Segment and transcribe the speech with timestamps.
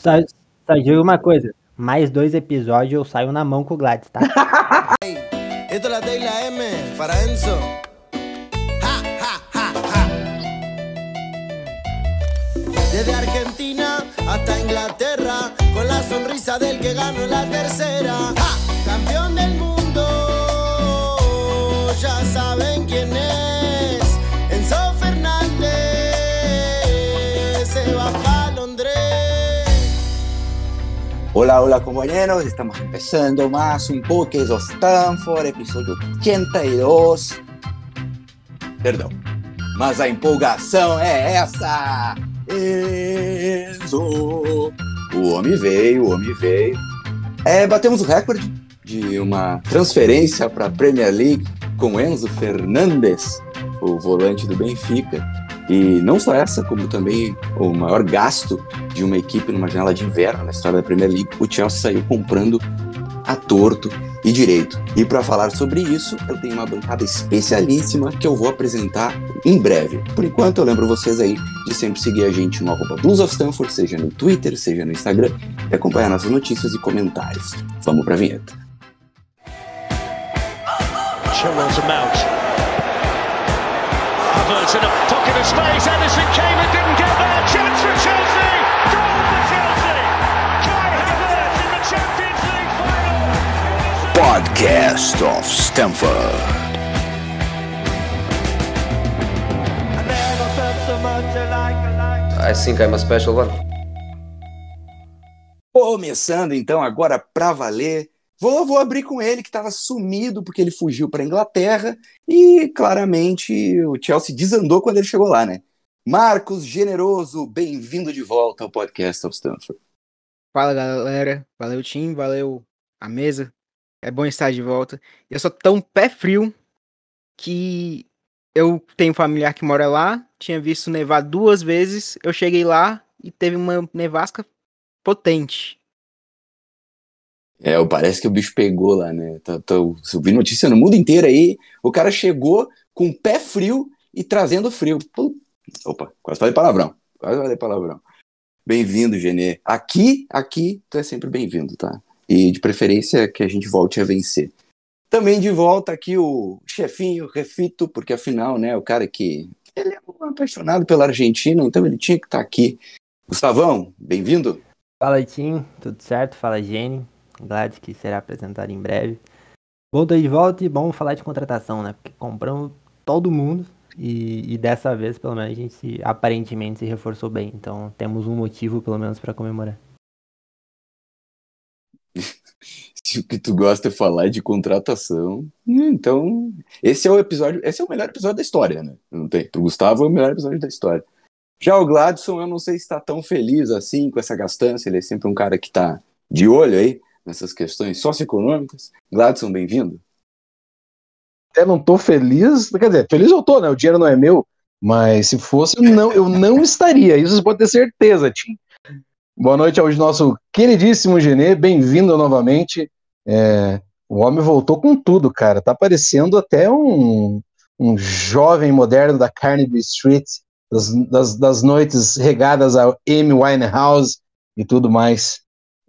[0.00, 0.12] Só,
[0.66, 1.52] só digo uma coisa.
[1.76, 4.20] Mais dois episódios eu saio na mão com o Gladys, tá?
[5.70, 6.64] Esto es la T y la M
[6.96, 7.58] para Enzo.
[12.90, 18.14] Desde Argentina hasta Inglaterra, con la sonrisa del que ganó en la tercera.
[18.36, 20.02] Ja, campeón del mundo,
[22.00, 23.59] ya saben quién es.
[31.42, 37.40] Hola, hola compañeros, estamos empezando más un podcast of Stanford, episódio 82.
[38.82, 39.08] Perdão,
[39.78, 42.14] mas a empolgação é essa!
[42.46, 44.02] Enzo!
[45.14, 46.76] O homem veio, o homem veio.
[47.46, 48.52] É, batemos o recorde
[48.84, 51.46] de uma transferência para a Premier League
[51.78, 53.40] com Enzo Fernandes,
[53.80, 55.26] o volante do Benfica.
[55.70, 58.60] E não só essa, como também o maior gasto
[58.92, 62.02] de uma equipe numa janela de inverno na história da Premier League, o Chelsea saiu
[62.08, 62.60] comprando
[63.24, 63.88] a torto
[64.24, 64.82] e direito.
[64.96, 69.62] E para falar sobre isso, eu tenho uma bancada especialíssima que eu vou apresentar em
[69.62, 70.02] breve.
[70.16, 73.32] Por enquanto, eu lembro vocês aí de sempre seguir a gente no arroba Blues of
[73.32, 75.30] Stanford, seja no Twitter, seja no Instagram,
[75.70, 77.54] e acompanhar nossas notícias e comentários.
[77.84, 78.58] Vamos pra vinheta.
[81.32, 82.39] Chilwell to Mount.
[84.36, 85.86] Havertz in a pocket of space.
[85.86, 87.40] Edison came and didn't get there.
[87.52, 88.52] Chance for Chelsea.
[88.92, 89.98] Goal for Chelsea.
[90.66, 94.14] Kai Havertz in the Champions League final.
[94.14, 96.38] Podcast of Stanford.
[102.42, 103.50] I think I'm a special one.
[105.72, 108.08] Começando então agora pra valer.
[108.40, 111.94] Vou, vou abrir com ele que estava sumido porque ele fugiu para Inglaterra
[112.26, 115.62] e claramente o Chelsea desandou quando ele chegou lá, né?
[116.08, 119.78] Marcos Generoso, bem-vindo de volta ao podcast of Stanford.
[120.54, 122.64] Fala galera, valeu Tim, valeu
[122.98, 123.52] a mesa.
[124.02, 124.98] É bom estar de volta.
[125.28, 126.54] Eu sou tão pé frio
[127.36, 128.06] que
[128.54, 132.18] eu tenho um familiar que mora lá, tinha visto nevar duas vezes.
[132.24, 134.46] Eu cheguei lá e teve uma nevasca
[135.04, 135.79] potente.
[137.62, 139.38] É, parece que o bicho pegou lá, né?
[139.44, 141.58] Tá, tá, eu vi notícia no mundo inteiro aí.
[141.82, 144.98] O cara chegou com pé frio e trazendo frio.
[145.14, 145.34] Pô,
[145.84, 146.94] Opa, quase falei palavrão.
[147.18, 148.00] Quase falei palavrão.
[148.66, 149.60] Bem-vindo, Genê.
[149.64, 152.00] Aqui, aqui, tu é sempre bem-vindo, tá?
[152.28, 154.50] E de preferência que a gente volte a vencer.
[155.10, 159.50] Também de volta aqui o chefinho, Refito, porque afinal, né, o cara que.
[159.76, 162.78] Ele é um apaixonado pela Argentina, então ele tinha que estar aqui.
[163.28, 164.62] Gustavão, bem-vindo.
[164.98, 165.64] Fala, Tim.
[165.80, 166.36] Tudo certo?
[166.36, 167.06] Fala, Jenny.
[167.46, 169.18] Glad que será apresentado em breve.
[169.92, 171.94] Voltei de volta e bom falar de contratação, né?
[171.94, 172.70] Porque compramos
[173.04, 173.66] todo mundo
[173.98, 177.50] e, e dessa vez, pelo menos, a gente se, aparentemente se reforçou bem.
[177.54, 179.78] Então temos um motivo, pelo menos, para comemorar.
[183.02, 187.80] Se o que tu gosta é falar de contratação, então esse é o episódio, esse
[187.80, 188.94] é o melhor episódio da história, né?
[189.10, 189.48] Não tem.
[189.48, 191.04] Pro Gustavo é o melhor episódio da história.
[191.60, 194.98] Já o Gladson, eu não sei se está tão feliz assim com essa gastança, ele
[194.98, 198.90] é sempre um cara que está de olho aí nessas questões socioeconômicas.
[199.10, 200.00] Gladson, bem-vindo.
[201.52, 203.70] até não tô feliz, quer dizer, feliz eu tô, né?
[203.70, 204.46] O dinheiro não é meu,
[204.80, 207.16] mas se fosse, eu não, eu não estaria.
[207.16, 208.58] Isso você pode ter certeza, Tim.
[209.36, 212.90] Boa noite ao nosso queridíssimo Genê, bem-vindo novamente.
[213.26, 215.62] É, o homem voltou com tudo, cara.
[215.62, 217.40] Tá parecendo até um,
[217.78, 220.24] um jovem moderno da Carnaby Street,
[220.70, 224.18] das, das, das noites regadas ao Amy Winehouse
[224.56, 225.40] e tudo mais.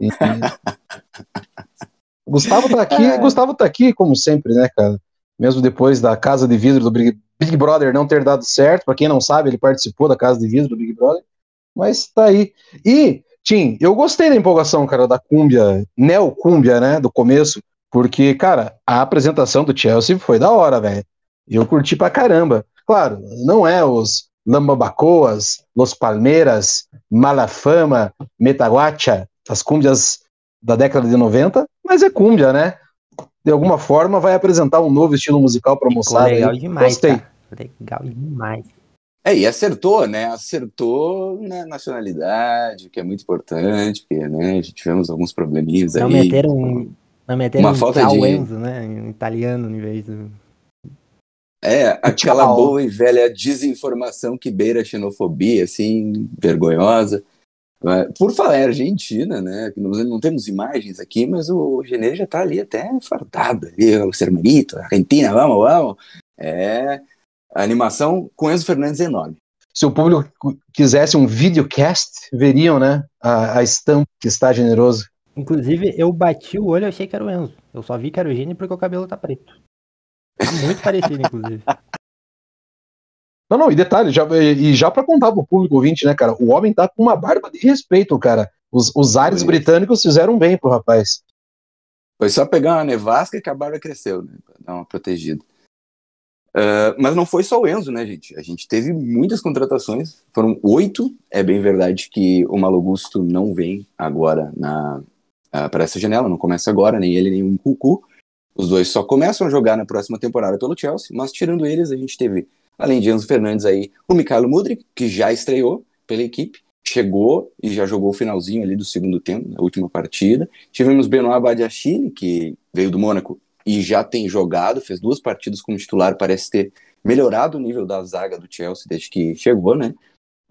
[0.02, 0.10] E,
[2.28, 5.00] Gustavo tá aqui, Gustavo tá aqui, como sempre, né, cara?
[5.38, 8.96] Mesmo depois da Casa de Vidro do Big, Big Brother não ter dado certo, para
[8.96, 11.24] quem não sabe, ele participou da Casa de Vidro do Big Brother,
[11.76, 12.54] mas tá aí.
[12.86, 18.76] E, Tim, eu gostei da empolgação, cara, da cúmbia, neo-cúmbia, né, do começo, porque, cara,
[18.88, 21.04] a apresentação do Chelsea foi da hora, velho.
[21.48, 22.66] Eu curti pra caramba.
[22.88, 30.20] Claro, não é os Lambabacoas, Los Palmeiras, Malafama, Metaguacha, as cúmbias
[30.64, 32.78] da década de 90, mas é cúmbia, né?
[33.44, 36.28] De alguma forma vai apresentar um novo estilo musical para moçada.
[36.30, 36.60] legal aí.
[36.60, 37.18] demais, Gostei.
[37.18, 37.28] tá?
[37.60, 38.66] Legal demais.
[39.24, 40.26] É, e acertou, né?
[40.26, 46.14] Acertou na nacionalidade, que é muito importante, porque, né, tivemos alguns probleminhas Não aí.
[46.24, 46.92] meteram, um-
[47.28, 48.84] não meteram Uma um falta de- Enzo, né?
[48.86, 50.32] Em italiano em vez do.
[51.64, 57.24] É, aquela boa e velha desinformação que beira a xenofobia, assim, vergonhosa.
[57.84, 62.16] Mas, Por falar em Argentina, né, que nós não temos imagens aqui, mas o Genê
[62.16, 65.96] já tá ali até fardado ali, o Sermerito, Argentina, vamos, vamos.
[66.38, 67.02] É,
[67.54, 69.38] a animação com Enzo Fernandes é enorme.
[69.74, 70.30] se o público
[70.74, 75.10] quisesse um videocast, veriam, né, a, a estampa que está generoso.
[75.36, 77.56] Inclusive, eu bati o olho e achei que era o Enzo.
[77.74, 79.60] Eu só vi que era o Gini porque o cabelo tá preto.
[80.38, 81.64] Tá muito parecido, inclusive.
[83.52, 86.52] Não, não, e detalhe, já, e já para contar pro público ouvinte, né, cara, o
[86.52, 88.50] homem tá com uma barba de respeito, cara.
[88.72, 91.22] Os, os ares britânicos fizeram bem pro rapaz.
[92.18, 94.34] Foi só pegar uma nevasca que a barba cresceu, né?
[94.46, 95.44] Pra dar uma protegida.
[96.54, 98.38] Ah, mas não foi só o Enzo, né, gente?
[98.38, 100.24] A gente teve muitas contratações.
[100.34, 101.14] Foram oito.
[101.30, 105.02] É bem verdade que o Malo Gusto não vem agora na
[105.70, 108.02] para essa janela, não começa agora, nem ele, nem o Cucu.
[108.56, 111.98] Os dois só começam a jogar na próxima temporada pelo Chelsea, mas tirando eles, a
[111.98, 112.48] gente teve,
[112.82, 117.72] além de Enzo Fernandes aí, o Mikhailo Mudrik, que já estreou pela equipe, chegou e
[117.72, 120.50] já jogou o finalzinho ali do segundo tempo, na última partida.
[120.72, 125.78] Tivemos Benoit Badiachile, que veio do Mônaco e já tem jogado, fez duas partidas como
[125.78, 126.74] titular, parece ter
[127.04, 129.94] melhorado o nível da zaga do Chelsea desde que chegou, né?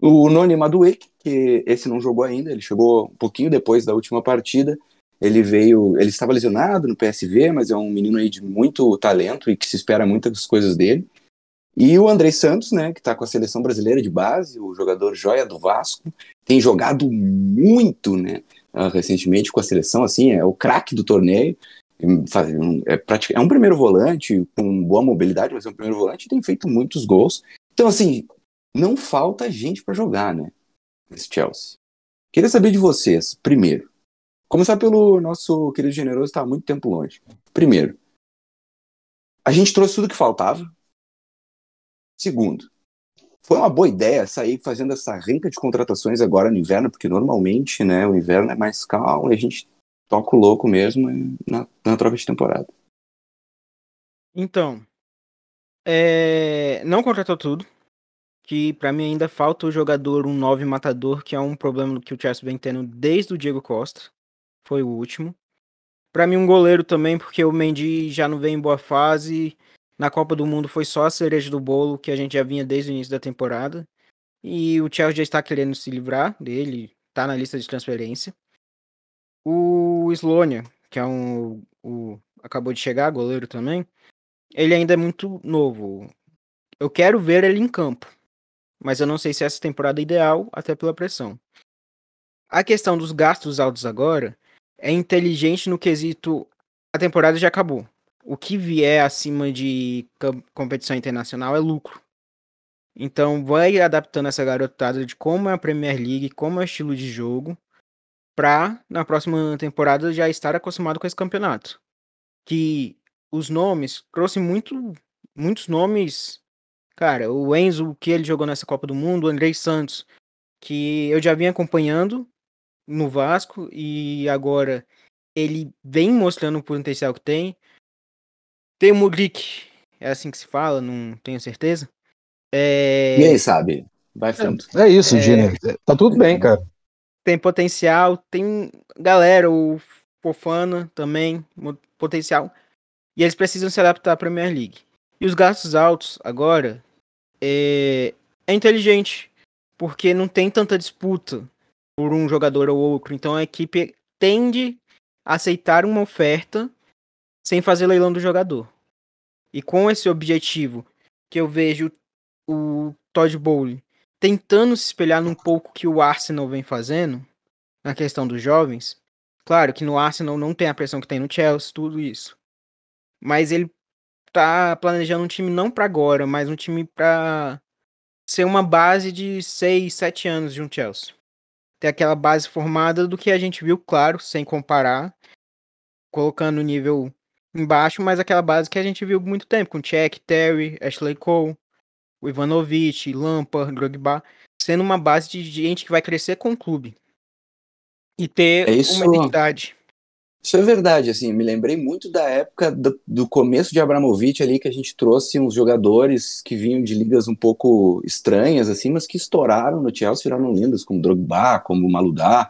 [0.01, 4.21] O Noni Madueke, que esse não jogou ainda, ele chegou um pouquinho depois da última
[4.21, 4.77] partida.
[5.19, 9.51] Ele veio, ele estava lesionado no PSV, mas é um menino aí de muito talento
[9.51, 11.05] e que se espera muitas coisas dele.
[11.75, 15.15] E o Andrei Santos, né, que está com a seleção brasileira de base, o jogador
[15.15, 16.11] joia do Vasco,
[16.43, 21.57] tem jogado muito, né, ah, recentemente com a seleção, assim, é o craque do torneio.
[22.29, 22.53] Faz-
[22.87, 26.29] É, pratica- é um primeiro volante com boa mobilidade, mas é um primeiro volante e
[26.29, 27.43] tem feito muitos gols.
[27.73, 28.27] Então, assim,
[28.75, 30.51] não falta gente para jogar, né,
[31.09, 31.75] nesse Chelsea.
[32.33, 33.89] Queria saber de vocês, primeiro.
[34.49, 37.21] Começar pelo nosso querido generoso, está muito tempo longe.
[37.53, 37.97] Primeiro,
[39.45, 40.69] a gente trouxe tudo que faltava.
[42.21, 42.69] Segundo,
[43.41, 47.83] foi uma boa ideia sair fazendo essa renca de contratações agora no inverno, porque normalmente,
[47.83, 49.67] né, o inverno é mais calmo e a gente
[50.07, 51.09] toca o louco mesmo
[51.49, 52.67] na, na troca de temporada.
[54.35, 54.85] Então,
[55.83, 57.65] é, não contratou tudo.
[58.43, 62.13] Que pra mim ainda falta o jogador, um 9 matador, que é um problema que
[62.13, 64.11] o Chelsea vem tendo desde o Diego Costa.
[64.67, 65.33] Foi o último.
[66.13, 69.57] Pra mim, um goleiro também, porque o Mendy já não vem em boa fase.
[70.01, 72.65] Na Copa do Mundo foi só a cereja do bolo que a gente já vinha
[72.65, 73.87] desde o início da temporada.
[74.43, 78.33] E o Chelsea já está querendo se livrar dele, tá na lista de transferência.
[79.45, 81.61] O Slonia, que é um.
[81.83, 83.85] O, acabou de chegar, goleiro também.
[84.55, 86.09] Ele ainda é muito novo.
[86.79, 88.07] Eu quero ver ele em campo.
[88.83, 91.39] Mas eu não sei se essa temporada é ideal, até pela pressão.
[92.49, 94.35] A questão dos gastos altos agora
[94.79, 96.49] é inteligente no quesito.
[96.91, 97.87] A temporada já acabou.
[98.23, 100.07] O que vier acima de
[100.53, 102.01] competição internacional é lucro.
[102.95, 106.95] Então vai adaptando essa garotada de como é a Premier League, como é o estilo
[106.95, 107.57] de jogo,
[108.35, 111.81] pra na próxima temporada já estar acostumado com esse campeonato.
[112.45, 112.97] Que
[113.31, 114.93] os nomes, trouxe muito,
[115.35, 116.41] muitos nomes.
[116.95, 120.05] Cara, o Enzo, que ele jogou nessa Copa do Mundo, o Andrei Santos,
[120.59, 122.27] que eu já vinha acompanhando
[122.87, 124.85] no Vasco e agora
[125.35, 127.55] ele vem mostrando o potencial que tem.
[128.81, 129.67] Tem o Mudrik,
[129.99, 131.87] é assim que se fala, não tenho certeza.
[132.51, 133.85] É, Ninguém sabe.
[134.15, 134.65] Vai fundo.
[134.75, 135.21] É isso, É.
[135.21, 135.53] Gina.
[135.85, 136.59] Tá tudo bem, cara.
[137.23, 139.79] tem potencial, tem galera, o
[140.23, 141.45] Fofana também,
[141.95, 142.51] potencial.
[143.15, 144.79] E eles precisam se adaptar à Premier League.
[145.19, 146.83] E os gastos altos agora
[147.39, 148.15] é,
[148.47, 149.29] é inteligente,
[149.77, 151.47] porque não tem tanta disputa
[151.95, 153.13] por um jogador ou outro.
[153.13, 154.75] Então a equipe tende
[155.23, 156.67] a aceitar uma oferta
[157.43, 158.71] sem fazer leilão do jogador.
[159.53, 160.85] E com esse objetivo
[161.29, 161.91] que eu vejo
[162.47, 163.83] o Todd Bowley
[164.19, 167.25] tentando se espelhar num pouco que o Arsenal vem fazendo
[167.83, 169.01] na questão dos jovens.
[169.43, 172.37] Claro que no Arsenal não tem a pressão que tem no Chelsea, tudo isso.
[173.19, 173.69] Mas ele
[174.31, 177.59] tá planejando um time não para agora, mas um time para
[178.29, 181.13] ser uma base de 6, 7 anos de um Chelsea.
[181.79, 185.15] Ter aquela base formada do que a gente viu, claro, sem comparar,
[186.11, 187.11] colocando o nível
[187.53, 191.55] embaixo, mas aquela base que a gente viu muito tempo, com Check, Terry, Ashley Cole,
[192.21, 194.23] o Ivanovic, Lampard, Drogba,
[194.61, 196.95] sendo uma base de gente que vai crescer com o clube.
[198.19, 199.75] E ter É isso- uma identidade.
[200.43, 204.57] Isso é verdade, assim, me lembrei muito da época do, do começo de Abramovich ali,
[204.57, 209.05] que a gente trouxe uns jogadores que vinham de ligas um pouco estranhas, assim, mas
[209.05, 212.49] que estouraram no Chelsea, viraram lendas, como Drogba, como Maludá,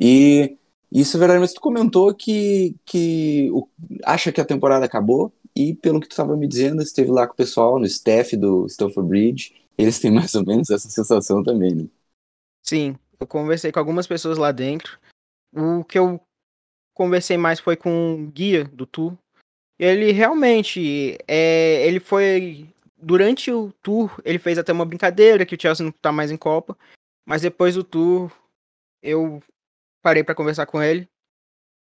[0.00, 0.56] e
[0.90, 3.68] isso verdade, mas tu comentou que, que o-
[4.04, 7.34] acha que a temporada acabou, e pelo que tu estava me dizendo, esteve lá com
[7.34, 11.74] o pessoal no staff do Stamford Bridge, eles têm mais ou menos essa sensação também,
[11.74, 11.86] né?
[12.62, 14.98] Sim, eu conversei com algumas pessoas lá dentro.
[15.54, 16.20] O que eu
[16.94, 19.16] conversei mais foi com o guia do tour.
[19.78, 25.60] Ele realmente, é, ele foi durante o tour ele fez até uma brincadeira que o
[25.60, 26.76] Chelsea não tá mais em Copa,
[27.24, 28.32] mas depois do tour
[29.02, 29.40] eu
[30.08, 31.06] parei para conversar com ele.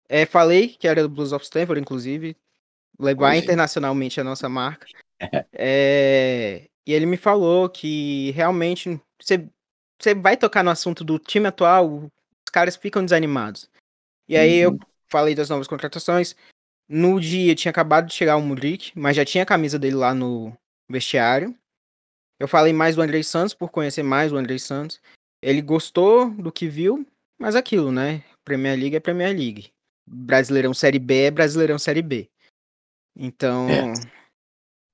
[0.09, 2.37] É, falei que era do Blues of Stanford, inclusive,
[2.99, 4.87] levar internacionalmente a nossa marca.
[5.52, 9.49] É, e ele me falou que realmente você,
[9.97, 13.71] você vai tocar no assunto do time atual, os caras ficam desanimados.
[14.29, 14.76] E aí eu
[15.09, 16.35] falei das novas contratações.
[16.88, 20.12] No dia tinha acabado de chegar o Mudrik, mas já tinha a camisa dele lá
[20.12, 20.52] no
[20.91, 21.57] vestiário.
[22.41, 25.00] Eu falei mais do Andrei Santos por conhecer mais o Andrei Santos.
[25.41, 27.07] Ele gostou do que viu,
[27.43, 28.23] mas aquilo, né?
[28.45, 29.73] Premier League é Premier League.
[30.07, 32.31] Brasileirão Série B é Brasileirão Série B.
[33.17, 33.93] Então, É.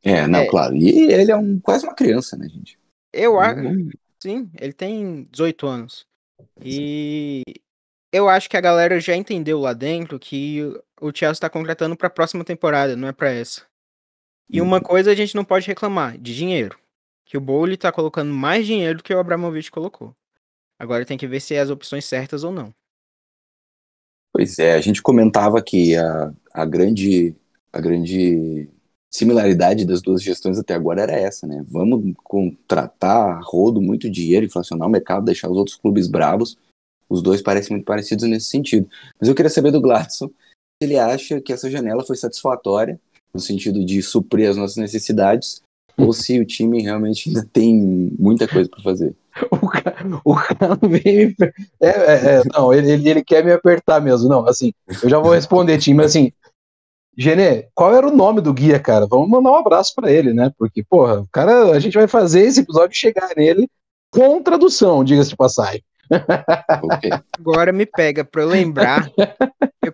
[0.02, 0.48] É, não, É.
[0.48, 0.74] claro.
[0.74, 2.78] E ele é um, quase uma criança, né, gente?
[3.12, 3.60] eu acho.
[3.60, 3.90] Hum,
[4.20, 6.06] Sim, ele tem 18 anos.
[6.60, 7.42] E
[8.12, 10.62] eu acho que a galera já entendeu lá dentro que
[11.00, 13.62] o Chelsea está contratando para a próxima temporada, não é para essa.
[14.50, 16.78] E uma coisa a gente não pode reclamar, de dinheiro.
[17.26, 20.16] Que o Bowley tá colocando mais dinheiro do que o Abramovich colocou.
[20.78, 22.72] Agora tem que ver se é as opções certas ou não.
[24.32, 27.34] Pois é, a gente comentava que a, a grande
[27.72, 28.68] a grande
[29.10, 31.64] similaridade das duas gestões até agora era essa, né?
[31.68, 36.56] Vamos contratar rodo muito dinheiro, inflacionar o mercado, deixar os outros clubes bravos.
[37.08, 38.88] Os dois parecem muito parecidos nesse sentido.
[39.18, 43.00] Mas eu queria saber do Gladson se ele acha que essa janela foi satisfatória
[43.32, 45.62] no sentido de suprir as nossas necessidades
[45.96, 47.74] ou se o time realmente ainda tem
[48.18, 49.16] muita coisa para fazer.
[49.50, 51.28] O cara, o cara vem.
[51.28, 51.36] me
[51.80, 54.28] É, é, é, não, ele, ele, quer me apertar mesmo.
[54.28, 56.32] Não, assim, eu já vou responder, time, mas assim.
[57.16, 59.04] Genê, qual era o nome do guia, cara?
[59.06, 60.52] Vamos mandar um abraço pra ele, né?
[60.56, 63.68] Porque, porra, o cara, a gente vai fazer esse episódio chegar nele
[64.10, 65.82] com tradução, diga-se de passagem.
[66.82, 67.10] Ok.
[67.38, 69.10] Agora me pega pra eu lembrar.
[69.84, 69.92] eu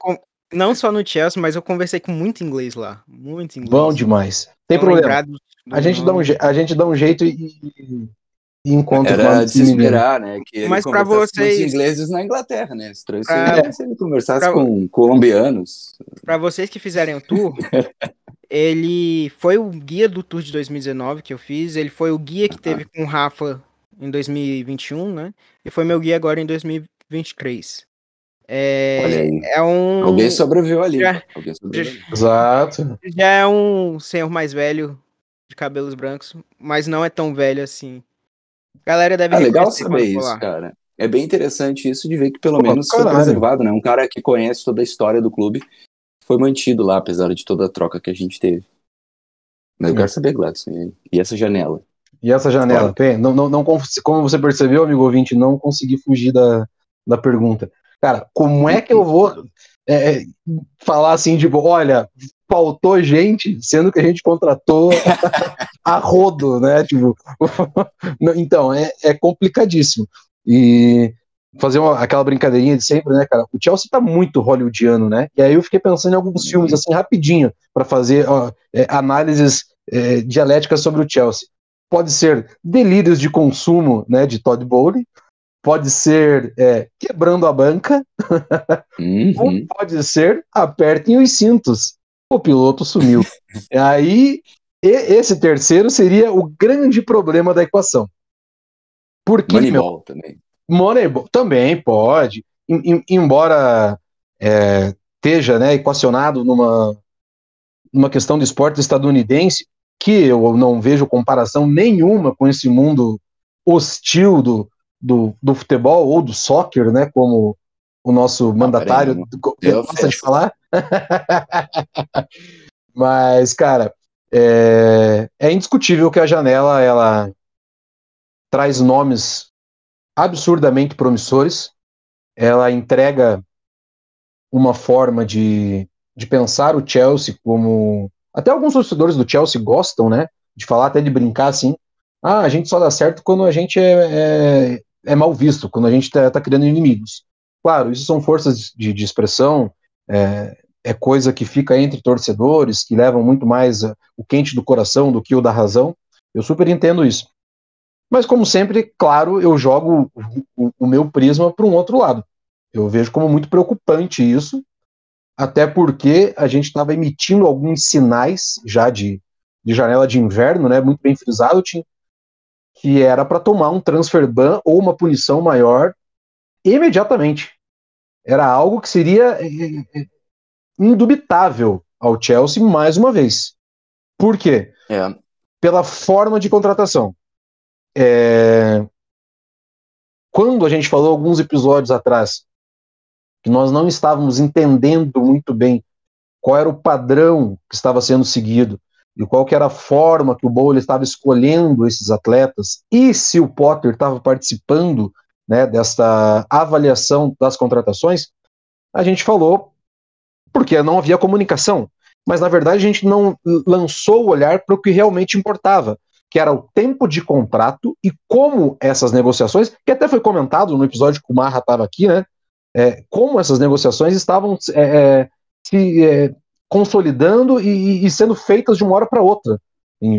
[0.52, 3.02] não só no Chelsea, mas eu conversei com muito inglês lá.
[3.08, 3.70] Muito inglês.
[3.70, 4.48] Bom demais.
[4.68, 5.06] Tem Não problema.
[5.08, 8.08] lembrar do- do A gente, dá um, a gente dá um jeito e,
[8.64, 10.40] e- e encontra o Era de se esperar, né?
[10.46, 12.90] Que ele Mas pra conversasse com os vocês- ingleses na Inglaterra, né?
[12.90, 15.94] Estranho Pra- seria se ele conversasse pra- com colombianos.
[16.24, 17.54] Pra vocês que fizerem o tour,
[18.50, 21.76] ele foi o guia do tour de 2019 que eu fiz.
[21.76, 23.62] Ele foi o guia que teve com o Rafa
[24.00, 25.32] em 2021, né?
[25.64, 27.86] E foi meu guia agora em 2023.
[28.46, 29.40] É, Olha aí.
[29.54, 30.04] é um.
[30.04, 30.98] Alguém sobreviveu ali.
[31.00, 32.02] já- Alguém sobreviveu.
[32.12, 32.98] Exato.
[33.16, 34.98] Já é um senhor mais velho,
[35.48, 38.02] de cabelos brancos, mas não é tão velho assim.
[38.86, 40.76] Galera deve É legal saber isso, cara.
[40.96, 43.16] É bem interessante isso de ver que pelo Pô, menos foi caralho.
[43.16, 43.72] preservado, né?
[43.72, 45.60] Um cara que conhece toda a história do clube
[46.24, 48.64] foi mantido lá, apesar de toda a troca que a gente teve.
[49.78, 51.82] Mas eu quero saber, Gladson, e essa janela?
[52.22, 52.92] E essa janela?
[52.92, 56.66] Tem, não, não, não, como você percebeu, amigo ouvinte, não consegui fugir da,
[57.06, 57.70] da pergunta.
[58.00, 59.44] Cara, como é que eu vou
[59.86, 60.24] é, é,
[60.78, 62.08] falar assim, tipo, olha,
[62.48, 64.90] faltou gente, sendo que a gente contratou
[65.84, 66.84] a rodo, né?
[66.84, 67.16] Tipo,
[68.36, 70.06] então, é, é complicadíssimo.
[70.46, 71.12] E
[71.60, 73.44] fazer uma- aquela brincadeirinha de sempre, né, cara?
[73.52, 75.28] O Chelsea tá muito hollywoodiano, né?
[75.36, 79.64] E aí eu fiquei pensando em alguns filmes, assim, rapidinho, para fazer ó, é, análises
[79.90, 81.46] é, dialéticas sobre o Chelsea
[81.90, 85.06] pode ser Delírios de Consumo, né, de Todd Bowley,
[85.62, 88.04] pode ser é, Quebrando a Banca,
[89.38, 89.64] ou Uhum.
[89.68, 91.94] pode ser Apertem os Cintos.
[92.34, 93.20] O piloto sumiu.
[93.72, 94.42] Aí,
[94.82, 98.08] esse terceiro seria o grande problema da equação.
[99.24, 100.38] Porque, meu, Moneyball também.
[100.68, 103.98] Moneyball também pode, em- em- embora
[104.40, 106.96] é, esteja né, equacionado numa,
[107.92, 109.66] numa questão de esporte estadunidense,
[109.98, 113.18] que eu não vejo comparação nenhuma com esse mundo
[113.64, 114.68] hostil do,
[115.00, 117.56] do, do futebol ou do soccer, né, como
[118.02, 119.14] o nosso mandatário
[119.60, 120.52] deu gosta de falar.
[122.94, 123.92] Mas, cara,
[124.32, 127.32] é, é indiscutível que a janela ela
[128.50, 129.50] traz nomes
[130.16, 131.70] absurdamente promissores.
[132.36, 133.42] Ela entrega
[134.50, 138.10] uma forma de, de pensar o Chelsea como.
[138.32, 140.28] Até alguns torcedores do Chelsea gostam, né?
[140.56, 141.76] De falar, até de brincar assim.
[142.22, 145.86] Ah, a gente só dá certo quando a gente é, é, é mal visto, quando
[145.86, 147.24] a gente tá, tá criando inimigos.
[147.62, 149.72] Claro, isso são forças de, de expressão,
[150.08, 154.62] é, é coisa que fica entre torcedores, que levam muito mais a- o quente do
[154.64, 155.96] coração do que o da razão.
[156.34, 157.28] Eu super entendo isso.
[158.10, 160.10] Mas, como sempre, claro, eu jogo
[160.56, 162.24] o, o- meu prisma para um outro lado.
[162.72, 164.62] Eu vejo como muito preocupante isso,
[165.38, 169.20] até porque a gente estava emitindo alguns sinais já de,
[169.64, 171.62] de janela de inverno, né, muito bem frisado,
[172.80, 175.94] que era para tomar um transfer ban ou uma punição maior
[176.64, 177.52] imediatamente.
[178.26, 180.06] Era algo que seria é, é,
[180.78, 183.54] indubitável ao Chelsea mais uma vez.
[184.18, 184.72] Por quê?
[184.88, 185.14] É.
[185.60, 187.14] pela forma de contratação.
[187.96, 188.86] É...
[190.30, 192.44] Quando a gente falou alguns episódios atrás
[193.42, 195.82] que nós não estávamos entendendo muito bem
[196.40, 198.80] qual era o padrão que estava sendo seguido
[199.16, 203.38] e qual que era a forma que o Bowler estava escolhendo esses atletas e se
[203.38, 205.12] o Potter estava participando
[205.48, 208.28] né, dessa avaliação das contratações,
[208.92, 209.73] a gente falou
[210.54, 211.90] porque não havia comunicação.
[212.26, 215.98] Mas na verdade a gente não lançou o olhar para o que realmente importava,
[216.30, 220.84] que era o tempo de contrato e como essas negociações, que até foi comentado no
[220.84, 222.24] episódio que o Marra estava aqui, né?
[222.76, 225.28] É, como essas negociações estavam é, é
[225.66, 226.34] se é,
[226.68, 229.58] consolidando e, e, sendo feitas de uma hora para outra.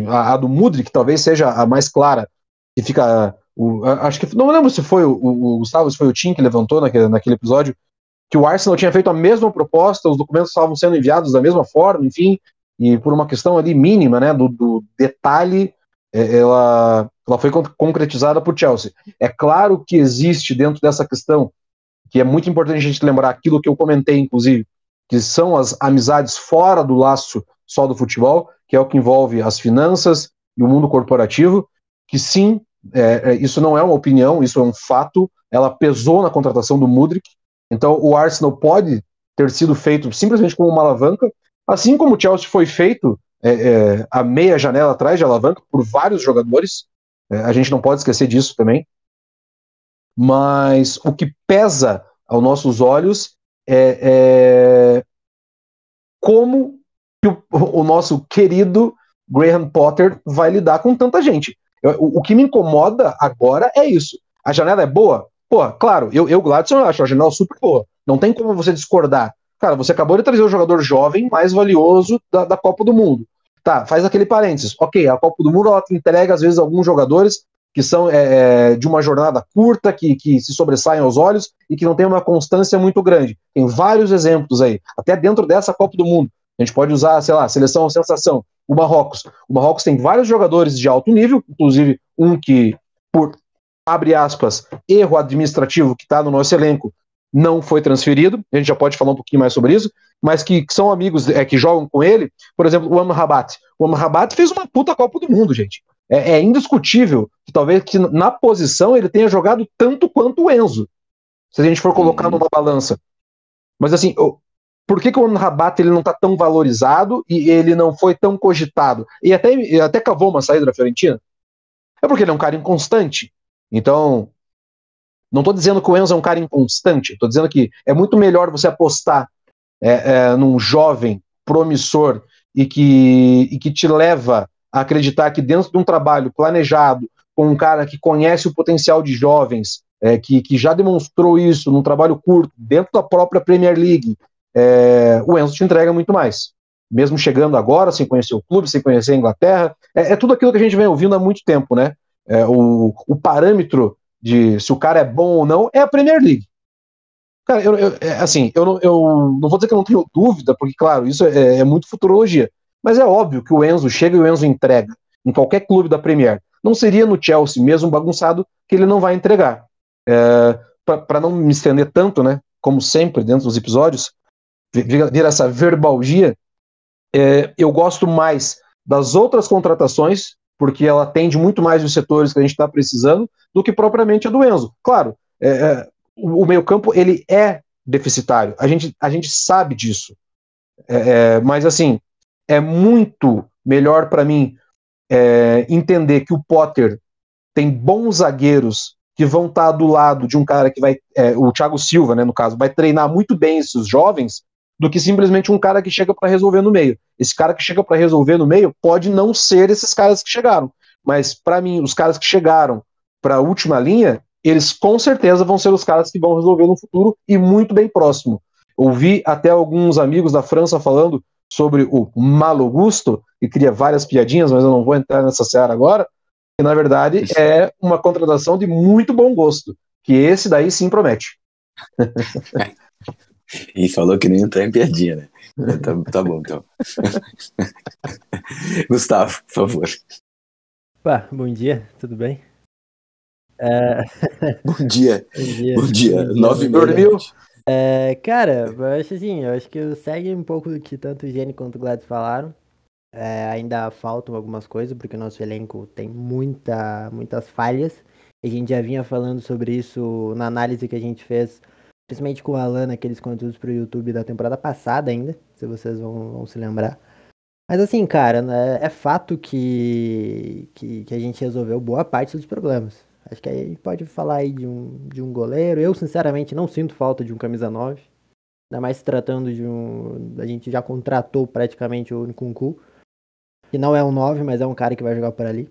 [0.08, 2.28] A, a, do Mudrik talvez seja a mais clara,
[2.74, 3.34] que fica.
[3.54, 6.42] O, acho que não lembro se foi o, o, Gustavo, se foi o Tim que
[6.42, 7.74] levantou naquele, naquele episódio,
[8.30, 11.64] que o Arsenal tinha feito a mesma proposta, os documentos estavam sendo enviados da mesma
[11.64, 12.38] forma, enfim,
[12.78, 15.72] e por uma questão ali mínima, né, do, do detalhe,
[16.12, 18.92] é, ela, ela foi concretizada por Chelsea.
[19.18, 21.50] É claro que existe dentro dessa questão,
[22.10, 24.66] que é muito importante a gente lembrar aquilo que eu comentei, inclusive,
[25.08, 29.40] que são as amizades fora do laço só do futebol, que é o que envolve
[29.40, 31.68] as finanças e o mundo corporativo,
[32.08, 32.60] que sim,
[32.92, 36.78] é, é isso não é uma opinião, isso é um fato, ela pesou na contratação
[36.78, 37.28] do Mudrik,
[37.70, 39.02] então o Arsenal pode
[39.36, 41.30] ter sido feito simplesmente como uma alavanca,
[41.66, 45.84] assim como o Chelsea foi feito é, é, a meia janela atrás de alavanca por
[45.84, 46.86] vários jogadores.
[47.30, 48.86] É, a gente não pode esquecer disso também.
[50.16, 53.36] Mas o que pesa aos nossos olhos
[53.68, 55.04] é, é
[56.20, 56.80] como
[57.24, 58.94] o, o, nosso querido
[59.28, 61.56] Graham Potter vai lidar com tanta gente.
[61.98, 64.18] o, o que me incomoda agora é isso.
[64.44, 65.28] A janela é boa?
[65.48, 67.84] Pô, claro, eu, eu Gladson, acho a janela super boa.
[68.06, 69.34] Não tem como você discordar.
[69.58, 73.26] Cara, você acabou de trazer o jogador jovem mais valioso da, da Copa do Mundo.
[73.62, 74.74] Tá, faz aquele parênteses.
[74.78, 77.44] Ok, a Copa do Mundo ela entrega, às vezes, alguns jogadores
[77.76, 81.76] que são é, é, de uma jornada curta, que, que se sobressaem aos olhos e
[81.76, 83.36] que não tem uma constância muito grande.
[83.54, 86.30] Tem vários exemplos aí, até dentro dessa Copa do Mundo.
[86.58, 89.24] A gente pode usar, sei lá, seleção sensação, o Marrocos.
[89.46, 92.74] O Marrocos tem vários jogadores de alto nível, inclusive um que,
[93.12, 93.36] por
[93.86, 96.92] abre aspas, erro administrativo que está no nosso elenco
[97.32, 99.90] não foi transferido, a gente já pode falar um pouquinho mais sobre isso,
[100.22, 103.58] mas que, que são amigos é, que jogam com ele, por exemplo, o Amrabat.
[103.78, 105.82] O Amrabat fez uma puta Copa do Mundo, gente.
[106.08, 110.88] É, é, indiscutível que talvez que na posição ele tenha jogado tanto quanto o Enzo,
[111.50, 112.32] se a gente for colocar uhum.
[112.32, 112.98] numa balança.
[113.78, 114.14] Mas assim,
[114.86, 118.38] por que, que o Amrabat ele não está tão valorizado e ele não foi tão
[118.38, 119.06] cogitado?
[119.22, 121.20] E até, até cavou uma saída da Fiorentina?
[122.02, 123.32] É porque ele é um cara inconstante.
[123.70, 124.30] Então,
[125.30, 128.16] não estou dizendo que o Enzo é um cara inconstante, estou dizendo que é muito
[128.16, 129.28] melhor você apostar
[129.80, 132.22] é, é, num jovem promissor
[132.54, 137.48] e que, e que te leva a acreditar que dentro de um trabalho planejado, com
[137.48, 141.82] um cara que conhece o potencial de jovens, é, que, que já demonstrou isso num
[141.82, 144.16] trabalho curto, dentro da própria Premier League,
[144.54, 146.52] é, o Enzo te entrega muito mais.
[146.90, 150.52] Mesmo chegando agora, sem conhecer o clube, sem conhecer a Inglaterra, é, é tudo aquilo
[150.52, 151.94] que a gente vem ouvindo há muito tempo, né?
[152.28, 156.20] É, o, o parâmetro de se o cara é bom ou não é a Premier
[156.20, 156.46] League.
[157.46, 160.04] Cara, eu, eu é, assim, eu não, eu não vou dizer que eu não tenho
[160.12, 162.50] dúvida, porque, claro, isso é, é, muito futurologia.
[162.82, 164.92] Mas é óbvio que o Enzo chega e o Enzo entrega
[165.24, 166.42] em qualquer clube da Premier.
[166.62, 169.64] Não seria no Chelsea, mesmo bagunçado, que ele não vai entregar.
[170.08, 172.40] É, Para não me estender tanto, né?
[172.60, 174.12] Como sempre, dentro dos episódios,
[174.74, 176.36] vir essa verbalgia,
[177.14, 182.38] é, eu gosto mais das outras contratações porque ela atende muito mais os setores que
[182.38, 184.72] a gente está precisando do que propriamente a do Enzo.
[184.82, 190.16] Claro, é, é, o, o meio-campo ele é deficitário, a gente, a gente sabe disso.
[190.88, 192.00] É, é mas assim,
[192.48, 194.56] é muito melhor para mim
[195.10, 197.00] é, entender que o Potter
[197.54, 201.36] tem bons zagueiros que vão estar tá do lado de um cara que vai, é,
[201.36, 204.42] o Thiago Silva, né, no caso, vai treinar muito bem esses jovens
[204.78, 206.98] do que simplesmente um cara que chega para resolver no meio.
[207.18, 210.70] Esse cara que chega para resolver no meio pode não ser esses caras que chegaram,
[211.04, 212.82] mas para mim, os caras que chegaram
[213.22, 216.78] para a última linha, eles com certeza vão ser os caras que vão resolver no
[216.78, 218.42] futuro e muito bem próximo.
[218.76, 224.50] Ouvi até alguns amigos da França falando sobre o Malo Gusto, e cria várias piadinhas,
[224.50, 226.06] mas eu não vou entrar nessa seara agora,
[226.58, 227.38] que na verdade Isso.
[227.38, 231.38] é uma contratação de muito bom gosto, que esse daí sim promete.
[233.74, 235.28] E falou que nem entrar em piadinha, né?
[235.78, 236.64] Tá, tá bom, então.
[238.90, 239.88] Gustavo, por favor.
[241.02, 242.42] Pá, bom dia, tudo bem?
[243.58, 244.04] É...
[244.64, 245.26] Bom dia.
[245.34, 245.74] Bom dia.
[245.76, 246.24] Bom dia.
[246.24, 247.16] Nove Dormiu?
[247.66, 251.30] É, cara, eu acho assim, eu acho que segue um pouco do que tanto o
[251.30, 252.54] Gene quanto o Gladys falaram.
[253.12, 258.04] É, ainda faltam algumas coisas, porque o nosso elenco tem muita, muitas falhas.
[258.44, 261.62] A gente já vinha falando sobre isso na análise que a gente fez,
[262.06, 266.32] principalmente com o Alan, naqueles conteúdos pro YouTube da temporada passada ainda, se vocês vão,
[266.32, 266.98] vão se lembrar.
[267.68, 272.46] Mas assim, cara, né, é fato que, que, que a gente resolveu boa parte dos
[272.46, 273.04] problemas.
[273.28, 275.80] Acho que aí pode falar aí de um, de um goleiro.
[275.80, 278.00] Eu, sinceramente, não sinto falta de um camisa 9.
[278.70, 280.36] Ainda mais se tratando de um.
[280.38, 282.80] A gente já contratou praticamente o Nkunku.
[283.68, 285.68] Que não é um 9, mas é um cara que vai jogar por ali.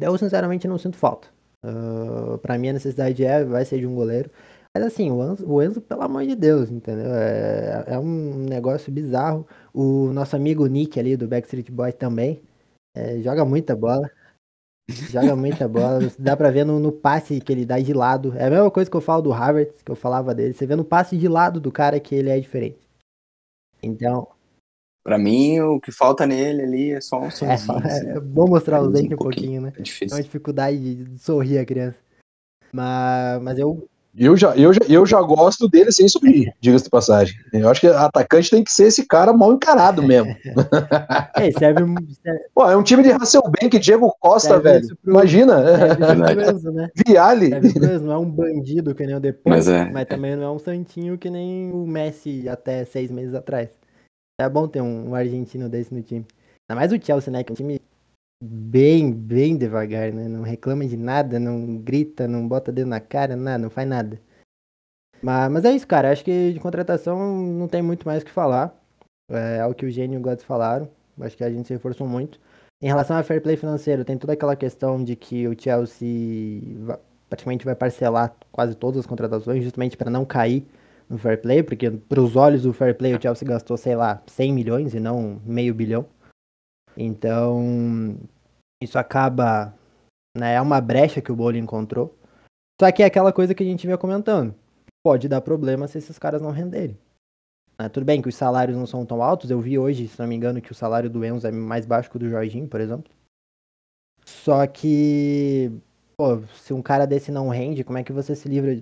[0.00, 1.28] Eu, sinceramente, não sinto falta.
[1.62, 4.30] Uh, para mim, a necessidade é, vai ser de um goleiro.
[4.76, 7.14] Mas assim, o Enzo, o Enzo pelo amor de Deus, entendeu?
[7.14, 9.46] É, é um negócio bizarro.
[9.72, 12.42] O nosso amigo Nick ali do Backstreet Boys também
[12.94, 14.10] é, joga muita bola.
[14.88, 16.00] Joga muita bola.
[16.18, 18.34] Dá pra ver no, no, passe que ele dá de lado.
[18.36, 20.54] É a mesma coisa que eu falo do Harvard, que eu falava dele.
[20.54, 22.78] Você vê no passe de lado do cara que ele é diferente.
[23.82, 24.28] Então.
[25.02, 27.72] Pra mim, o que falta nele ali é só um sorriso.
[27.72, 28.08] É, assim.
[28.08, 29.72] é, bom mostrar os dentes um pouquinho, né?
[29.76, 30.16] É difícil.
[30.16, 31.98] É uma dificuldade de sorrir a criança.
[32.72, 36.90] Mas, mas eu, eu já, eu, já, eu já gosto dele sem subir, diga-se de
[36.90, 37.34] passagem.
[37.52, 40.34] Eu acho que atacante tem que ser esse cara mal encarado mesmo.
[41.36, 41.84] é, serve,
[42.22, 42.40] serve...
[42.54, 44.86] Pô, é um time de Hasselbank, Diego Costa, velho.
[45.02, 45.64] Pro, Imagina.
[46.36, 46.88] Mesmo, né?
[47.06, 47.50] Viale.
[48.00, 49.90] Não é um bandido que nem o depois, mas, é.
[49.90, 53.68] mas também não é um santinho que nem o Messi até seis meses atrás.
[54.40, 56.24] É bom ter um, um argentino desse no time.
[56.68, 57.42] Ainda mais o Chelsea, né?
[57.42, 57.80] Que é um time
[58.42, 60.28] bem, bem devagar, né?
[60.28, 64.20] Não reclama de nada, não grita, não bota dedo na cara, nada, não faz nada.
[65.22, 66.10] Mas, mas é isso, cara.
[66.10, 68.74] Acho que de contratação não tem muito mais o que falar.
[69.30, 70.88] É, é o que o Gênio e o Guts falaram.
[71.20, 72.38] Acho que a gente se reforçou muito.
[72.82, 76.60] Em relação ao fair play financeiro, tem toda aquela questão de que o Chelsea
[77.28, 80.66] praticamente vai parcelar quase todas as contratações, justamente para não cair
[81.08, 84.22] no fair play, porque para os olhos do fair play o Chelsea gastou, sei lá,
[84.26, 86.04] 100 milhões e não meio bilhão.
[86.96, 88.16] Então,
[88.82, 89.74] isso acaba,
[90.36, 92.16] né, é uma brecha que o Bowling encontrou.
[92.80, 94.54] Só que é aquela coisa que a gente vinha comentando.
[95.04, 96.98] Pode dar problema se esses caras não renderem.
[97.78, 99.50] É, tudo bem que os salários não são tão altos.
[99.50, 102.10] Eu vi hoje, se não me engano, que o salário do Enzo é mais baixo
[102.10, 103.12] que o do Jorginho, por exemplo.
[104.24, 105.72] Só que,
[106.16, 108.80] pô, se um cara desse não rende, como é que você se livra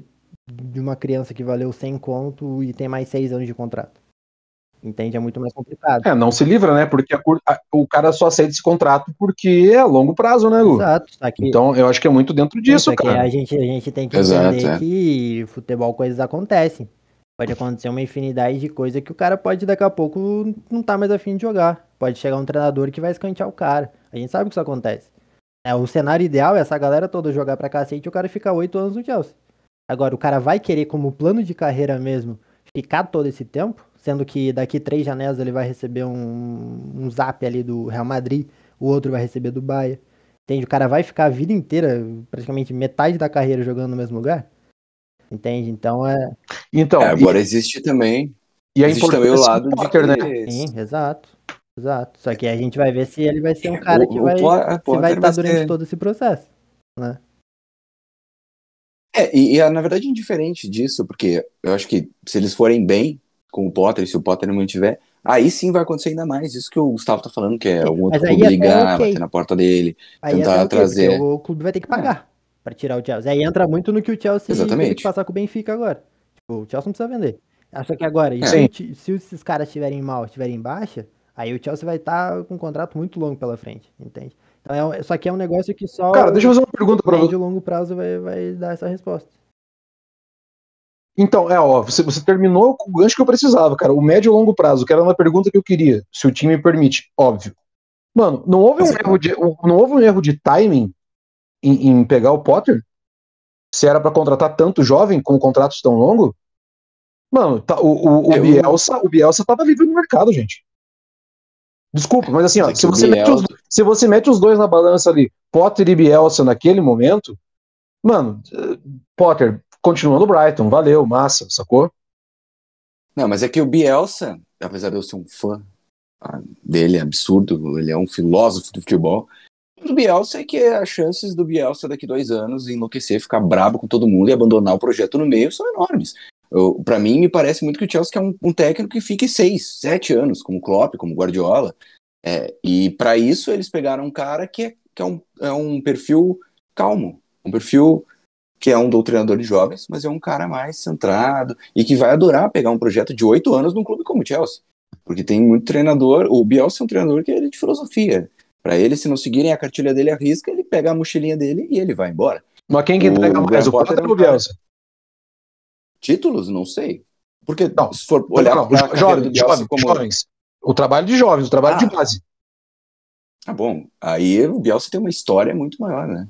[0.51, 4.02] de uma criança que valeu 100 conto e tem mais 6 anos de contrato?
[4.83, 5.17] Entende?
[5.17, 6.05] É muito mais complicado.
[6.05, 6.87] É, não se livra, né?
[6.87, 10.61] Porque a, a, o cara só aceita esse contrato porque é a longo prazo, né,
[10.61, 10.75] Lu?
[10.75, 11.07] Exato.
[11.21, 13.21] Aqui, então, eu acho que é muito dentro disso, cara.
[13.21, 14.79] A gente, a gente tem que Exato, entender é.
[14.79, 16.89] que futebol coisas acontecem.
[17.39, 20.99] Pode acontecer uma infinidade de coisas que o cara pode daqui a pouco não tá
[20.99, 21.89] mais afim de jogar.
[21.99, 23.93] Pode chegar um treinador que vai escantear o cara.
[24.13, 25.11] A gente sabe que isso acontece.
[25.65, 28.53] É, o cenário ideal é essa galera toda jogar pra cacete e o cara ficar
[28.53, 29.35] oito anos no Chelsea.
[29.89, 32.39] Agora, o cara vai querer como plano de carreira mesmo
[32.75, 33.85] ficar todo esse tempo?
[34.03, 38.49] Sendo que daqui três janelas ele vai receber um, um zap ali do Real Madrid,
[38.79, 40.01] o outro vai receber do Bahia.
[40.43, 40.65] Entende?
[40.65, 44.51] O cara vai ficar a vida inteira, praticamente metade da carreira jogando no mesmo lugar.
[45.31, 45.71] Entende?
[45.71, 46.33] Então é.
[46.73, 47.43] Então, é, agora e...
[47.43, 48.35] existe também.
[48.77, 50.17] E existe também o lado de Potter, né?
[50.51, 51.29] Sim, exato.
[51.79, 52.19] Exato.
[52.19, 54.35] Só que a gente vai ver se ele vai ser um cara que o, vai,
[54.35, 55.67] o vai estar durante ser...
[55.67, 56.51] todo esse processo.
[56.99, 57.21] Né?
[59.15, 63.21] É, e, e, na verdade indiferente disso, porque eu acho que se eles forem bem,
[63.53, 66.55] com o Potter, se o Potter não mantiver, aí sim vai acontecer ainda mais.
[66.55, 69.09] Isso que o Gustavo tá falando, que é algum outro clube ligar, okay.
[69.09, 71.21] bater na porta dele, aí tentar trazer.
[71.21, 72.33] O clube vai ter que pagar é.
[72.65, 73.31] para tirar o Chelsea.
[73.31, 74.89] Aí entra muito no que o Chelsea Exatamente.
[74.89, 76.03] tem que passar com o Benfica agora.
[76.35, 77.39] Tipo, o Chelsea não precisa vender.
[77.87, 78.47] Só que agora, é.
[78.47, 82.45] se, se esses caras estiverem mal, estiverem em baixa, aí o Chelsea vai estar tá
[82.45, 84.35] com um contrato muito longo pela frente, entende?
[84.63, 86.13] Então, é, só que é um negócio que só.
[86.13, 87.35] Cara, deixa eu fazer uma pergunta pra você.
[87.35, 89.29] O longo prazo vai, vai dar essa resposta.
[91.17, 93.93] Então, é, ó, você, você terminou com o gancho que eu precisava, cara.
[93.93, 96.57] O médio e longo prazo, que era uma pergunta que eu queria, se o time
[96.57, 97.55] permite, óbvio.
[98.15, 100.93] Mano, não houve um, erro, de, não houve um erro de timing
[101.63, 102.83] em, em pegar o Potter?
[103.75, 106.33] Se era para contratar tanto jovem com contratos tão longos?
[107.31, 110.63] Mano, tá, o, o, o, Bielsa, o Bielsa tava livre no mercado, gente.
[111.95, 113.33] Desculpa, mas assim, ó, se você, Bielsa...
[113.33, 117.39] os, se você mete os dois na balança ali, Potter e Bielsa naquele momento,
[118.03, 118.79] mano, eh,
[119.17, 121.93] Potter, continua no Brighton, valeu, massa, sacou?
[123.15, 125.63] Não, mas é que o Bielsa, apesar de eu ser um fã
[126.21, 129.29] ah, dele, absurdo, ele é um filósofo do futebol.
[129.85, 133.89] O Bielsa é que as chances do Bielsa daqui dois anos enlouquecer, ficar brabo com
[133.89, 136.15] todo mundo e abandonar o projeto no meio são enormes.
[136.85, 139.81] Para mim, me parece muito que o Chelsea é um, um, técnico que fique seis,
[139.81, 141.75] sete anos, como Klopp, como Guardiola.
[142.25, 145.81] É, e para isso eles pegaram um cara que, é, que é, um, é um
[145.81, 146.39] perfil
[146.75, 148.07] calmo, um perfil
[148.63, 152.11] que é um doutrinador de jovens, mas é um cara mais centrado e que vai
[152.11, 154.63] adorar pegar um projeto de oito anos num clube como o Chelsea.
[155.05, 158.31] Porque tem muito treinador, o Bielsa é um treinador que é de filosofia.
[158.63, 161.67] Para ele, se não seguirem a cartilha dele à risca, ele pega a mochilinha dele
[161.69, 162.45] e ele vai embora.
[162.69, 164.57] Mas quem que O entrega mais, o Potter é ou o Bielsa?
[166.01, 166.49] Títulos?
[166.49, 167.03] Não sei.
[167.45, 169.83] Porque Não, se for olhar Não, do jovens, jovens, como...
[169.83, 170.27] jovens.
[170.63, 171.79] O trabalho de jovens, o trabalho Ah.
[171.79, 172.23] de base.
[173.45, 176.29] Ah, bom, aí o Bielsa tem uma história muito maior, né?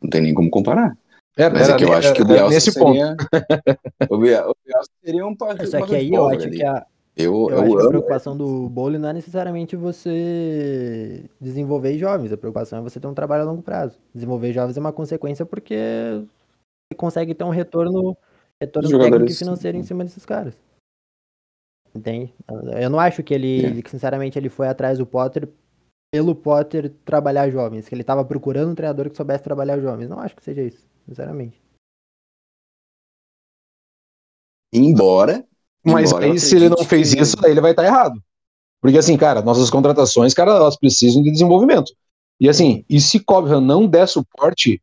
[0.00, 0.96] Não tem nem como comparar.
[1.36, 2.92] Era, Mas é era que eu acho que o Bielsa nesse ponto.
[2.92, 3.16] seria...
[4.10, 6.56] o, Biel- o Bielsa seria um par- Só que aí eu acho ali.
[6.58, 9.74] que a, Eu, eu eu acho que a amo preocupação do Bowley não é necessariamente
[9.76, 13.98] você desenvolver jovens, a preocupação é você ter um trabalho a longo prazo.
[14.14, 18.14] Desenvolver jovens é uma consequência porque você consegue ter um retorno,
[18.60, 20.54] retorno técnico e financeiro em cima desses caras.
[21.94, 22.32] Entende?
[22.80, 23.82] Eu não acho que ele, É.
[23.82, 25.48] que sinceramente, ele foi atrás do Potter
[26.12, 30.10] pelo Potter trabalhar jovens, que ele tava procurando um treinador que soubesse trabalhar jovens.
[30.10, 31.58] Não acho que seja isso, sinceramente.
[34.72, 35.44] Embora...
[35.84, 38.22] Mas embora aí, se ele não fez que- isso, aí ele vai estar errado.
[38.80, 41.92] Porque assim, cara, nossas contratações, cara, elas precisam de desenvolvimento.
[42.38, 44.80] E assim, e se Cobham não der suporte,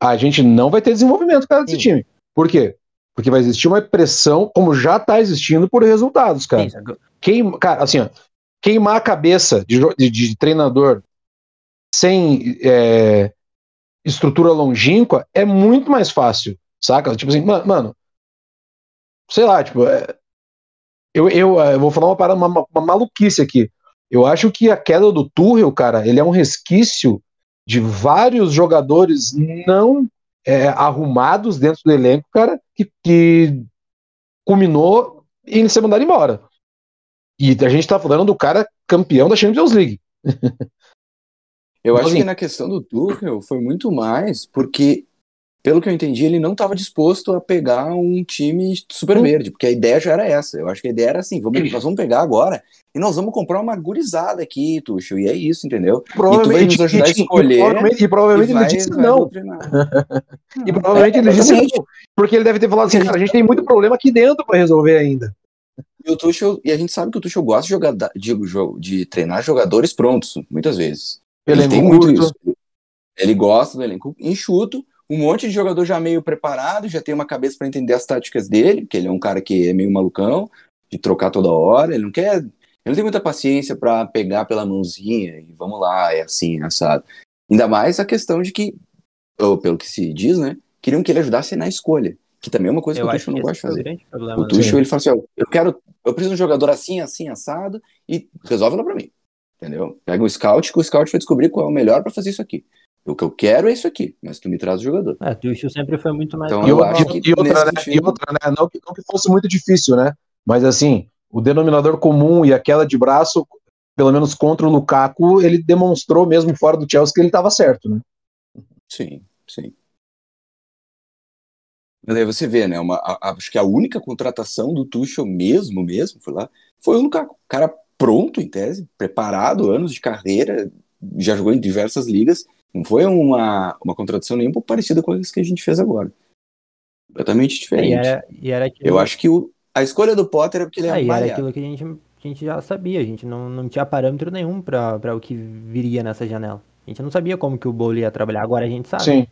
[0.00, 1.82] a gente não vai ter desenvolvimento, cara, desse Sim.
[1.82, 2.06] time.
[2.32, 2.76] Por quê?
[3.14, 6.62] Porque vai existir uma pressão, como já tá existindo, por resultados, cara.
[6.64, 8.08] Sim, só que- Queim, cara, assim, ó,
[8.66, 11.04] queimar a cabeça de, de- de treinador
[11.94, 13.32] sem é,
[14.04, 17.16] estrutura longínqua é muito mais fácil, saca?
[17.16, 17.96] Tipo assim, ma- mano,
[19.30, 20.06] sei lá, tipo, é,
[21.14, 23.70] eu, eu, é, eu vou falar uma, parada- uma, uma maluquice aqui.
[24.10, 27.22] Eu acho que a queda do Tuchel, cara, ele é um resquício
[27.66, 29.32] de vários jogadores
[29.66, 30.06] não
[30.46, 33.64] é, arrumados dentro do elenco, cara, que, que
[34.44, 36.42] culminou em ser mandado embora.
[37.38, 40.00] E a gente tá falando do cara campeão da Champions League.
[41.84, 45.04] Eu acho Assim- que na questão do Tuchel foi muito mais porque,
[45.62, 49.22] pelo que eu entendi, ele não estava disposto a pegar um time super Hum.
[49.22, 50.58] verde, porque a ideia já era essa.
[50.58, 52.60] Eu acho que a ideia era assim, vamos, nós vamos pegar agora
[52.94, 56.02] e nós vamos comprar uma gurizada aqui, Tuchel, e é isso, entendeu?
[56.14, 58.88] Provavelmente, nos ajudar a e- e- escolher E provavelmente, e provavelmente E vai- ele disse
[58.90, 59.30] vai não.
[60.66, 61.84] E provavelmente É, ele disse não.
[62.16, 64.58] Porque ele deve ter falado assim, cara, a gente tem muito problema aqui dentro pra
[64.58, 65.36] resolver ainda.
[66.06, 68.34] E, o Tuchel, e a gente sabe que o Tuchel gosta de, jogar, de,
[68.78, 71.20] de treinar jogadores prontos, muitas vezes.
[71.44, 72.32] Ele tem muito isso.
[73.16, 77.26] Ele gosta do elenco enxuto, um monte de jogador já meio preparado, já tem uma
[77.26, 80.50] cabeça para entender as táticas dele, que ele é um cara que é meio malucão,
[80.90, 82.52] de trocar toda hora, ele não quer, ele
[82.84, 87.04] não tem muita paciência para pegar pela mãozinha e vamos lá, é assim, assado.
[87.50, 88.74] Ainda mais a questão de que,
[89.40, 92.72] ou pelo que se diz, né, queriam que ele ajudasse na escolha, que também é
[92.72, 94.00] uma coisa Eu que o Tuchel não gosta de o fazer.
[94.38, 97.28] O Tuchel, ele fala assim, ó, eu quero, eu preciso de um jogador assim, assim,
[97.28, 99.10] assado, e resolve lá pra mim,
[99.60, 100.00] entendeu?
[100.04, 102.42] Pega um scout, que o scout vai descobrir qual é o melhor pra fazer isso
[102.42, 102.64] aqui.
[103.04, 105.16] O que eu quero é isso aqui, mas tu me traz o jogador.
[105.22, 106.52] É, o Tuchel sempre foi muito mais...
[106.52, 107.70] Então, E, eu outra, acho que e outra, né?
[107.76, 108.54] sentido- E outra, né?
[108.56, 110.12] Não que, não que fosse muito difícil, né?
[110.44, 113.46] Mas assim, o denominador comum e aquela de braço,
[113.96, 117.88] pelo menos contra o Lukaku, ele demonstrou mesmo fora do Chelsea que ele estava certo,
[117.88, 118.00] né?
[118.88, 119.72] Sim, sim.
[122.06, 122.78] Mas aí você vê, né?
[122.78, 126.48] Uma, a- a- acho que a única contratação do Tuchel mesmo, mesmo, foi lá,
[126.80, 127.36] foi o Lukaku.
[127.48, 130.70] Cara pronto, em tese, preparado, anos de carreira,
[131.18, 132.44] já jogou em diversas ligas.
[132.72, 135.80] Não foi uma, uma contratação nem um pouco parecida com as que a gente fez
[135.80, 136.12] agora.
[137.08, 137.94] Completamente E diferente.
[137.94, 140.88] era, e era aquilo, Eu acho que o, a escolha do Potter é porque ele
[140.88, 143.48] é Ah, e era aquilo que a gente, a gente já sabia, a gente não,
[143.48, 146.62] não tinha parâmetro nenhum pra pra o que viria nessa janela.
[146.86, 149.04] A gente não sabia como que o Bowley ia trabalhar, agora a gente sabe.
[149.04, 149.26] Sim.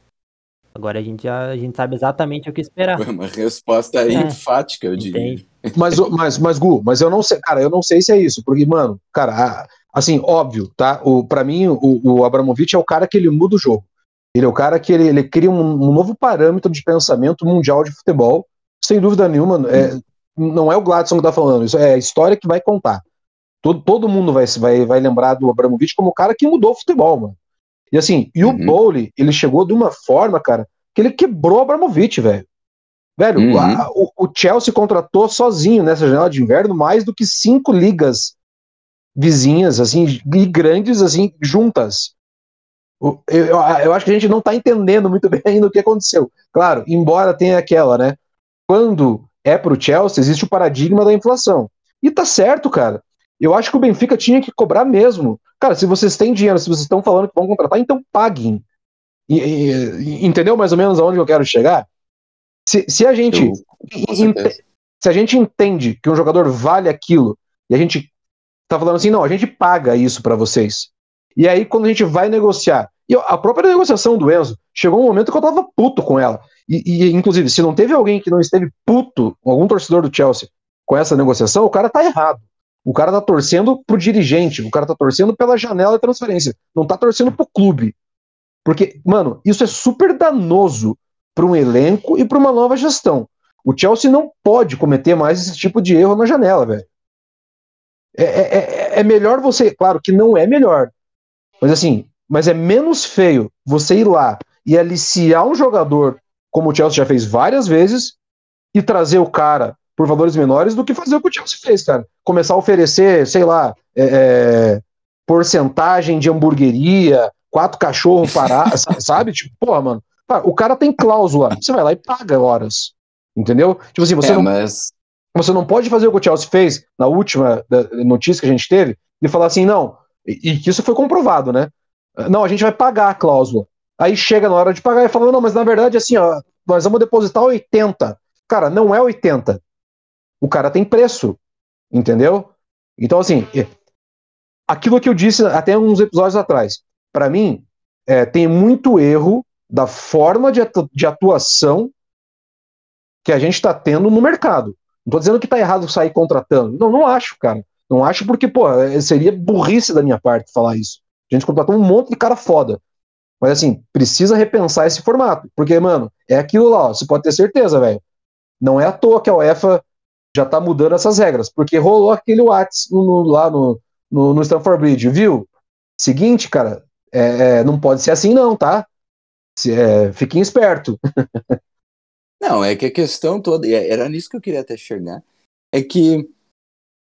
[0.76, 2.98] Agora a gente, já, a gente sabe exatamente o que esperar.
[2.98, 5.36] Foi uma resposta É, enfática, eu diria.
[5.76, 8.42] Mas, mas, mas, Gu, mas eu não sei, cara, eu não sei se é isso,
[8.44, 11.00] porque, mano, cara, a- assim, óbvio, tá?
[11.04, 13.84] O, pra mim, o, o Abramovich é o cara que ele muda o jogo.
[14.34, 17.84] Ele é o cara que ele, ele cria um, um novo parâmetro de pensamento mundial
[17.84, 18.44] de futebol,
[18.84, 19.64] sem dúvida nenhuma.
[19.70, 19.96] É,
[20.36, 23.00] não é o Gladson que tá falando, isso é a história que vai contar.
[23.62, 26.74] Todo, todo mundo vai, vai, vai lembrar do Abramovich como o cara que mudou o
[26.74, 27.36] futebol, mano.
[27.94, 28.66] E assim, e o Uhum.
[28.66, 32.44] Bowley, ele chegou de uma forma, cara, que ele quebrou o Abramovich, velho.
[33.16, 33.56] Velho, Uhum.
[33.60, 38.34] a- o, o Chelsea contratou sozinho nessa janela de inverno mais do que cinco ligas
[39.14, 42.14] vizinhas, assim, e grandes, assim, juntas.
[43.00, 45.70] O- Eu, eu, eu acho que a gente não tá entendendo muito bem ainda o
[45.70, 46.32] que aconteceu.
[46.52, 48.16] Claro, embora tenha aquela, né?
[48.68, 51.70] Quando é pro Chelsea, existe o paradigma da inflação.
[52.02, 53.03] E tá certo, cara.
[53.40, 55.40] Eu acho que o Benfica tinha que cobrar mesmo.
[55.58, 58.62] Cara, se vocês têm dinheiro, se vocês estão falando que vão contratar, então paguem.
[59.28, 61.86] E- e- entendeu mais ou menos aonde eu quero chegar?
[62.68, 64.64] Se, se a gente Eu- ente-
[65.02, 67.36] se a gente entende que um jogador vale aquilo
[67.68, 68.10] e a gente
[68.68, 70.88] tá falando assim, não, a gente paga isso pra vocês.
[71.36, 75.06] E aí quando a gente vai negociar, e a própria negociação do Enzo, chegou um
[75.06, 76.40] momento que eu tava puto com ela.
[76.66, 80.48] E, e, inclusive, se não teve alguém que não esteve puto, algum torcedor do Chelsea
[80.86, 82.40] com essa negociação, o cara tá errado.
[82.84, 86.86] O cara tá torcendo pro dirigente, o cara tá torcendo pela janela de transferência, não
[86.86, 87.96] tá torcendo pro clube.
[88.62, 90.96] Porque, mano, isso é super danoso
[91.34, 93.28] para um elenco e para uma nova gestão.
[93.64, 96.84] O Chelsea não pode cometer mais esse tipo de erro na janela, velho.
[98.16, 100.92] É, é, é, é melhor você, claro que não é melhor,
[101.60, 106.74] mas assim, mas é menos feio você ir lá e aliciar um jogador, como o
[106.74, 108.16] Chelsea já fez várias vezes,
[108.72, 111.84] e trazer o cara por valores menores do que fazer o que o Chelsea fez,
[111.84, 112.06] cara.
[112.22, 114.82] Começar a oferecer, sei lá, é, é
[115.26, 119.32] porcentagem de hamburgueria, quatro cachorros parados, sabe?
[119.32, 120.02] Tipo, porra, mano.
[120.44, 122.94] O cara tem cláusula, você vai lá e paga horas.
[123.36, 123.78] Entendeu?
[123.92, 124.92] Tipo assim, você, é, não, mas...
[125.36, 127.64] você não pode fazer o que o Chelsea fez na última
[128.04, 131.68] notícia que a gente teve e falar assim, não, e que isso foi comprovado, né?
[132.30, 133.66] Não, a gente vai pagar a cláusula.
[133.98, 136.84] Aí chega na hora de pagar e fala, não, mas na verdade, assim, ó, nós
[136.84, 138.18] vamos depositar 80.
[138.48, 139.60] Cara, não é 80.
[140.40, 141.38] O cara tem preço,
[141.90, 142.50] entendeu?
[142.98, 143.46] Então, assim,
[144.66, 147.64] aquilo que eu disse até uns episódios atrás, para mim,
[148.06, 151.90] é, tem muito erro da forma de, atu de atuação
[153.24, 154.76] que a gente está tendo no mercado.
[155.04, 156.78] Não estou dizendo que está errado sair contratando.
[156.78, 157.64] Não, não acho, cara.
[157.88, 161.00] Não acho porque, pô, é, seria burrice da minha parte falar isso.
[161.30, 162.80] A gente contratou um monte de cara foda.
[163.40, 165.48] Mas assim, precisa repensar esse formato.
[165.54, 168.00] Porque, mano, é aquilo lá, ó, você pode ter certeza, velho.
[168.60, 169.82] Não é à toa que a UEFA
[170.36, 171.50] já tá mudando essas regras.
[171.50, 175.48] Porque rolou aquele Whats lá no, no, no Stanford Bridge, viu?
[176.00, 178.86] Seguinte, cara, é, é, não pode ser assim, não, tá?
[179.58, 180.98] Se, é, fiquem esperto.
[182.42, 185.22] Não, é que a questão toda, é, era nisso que eu queria até chegar,
[185.72, 186.28] é que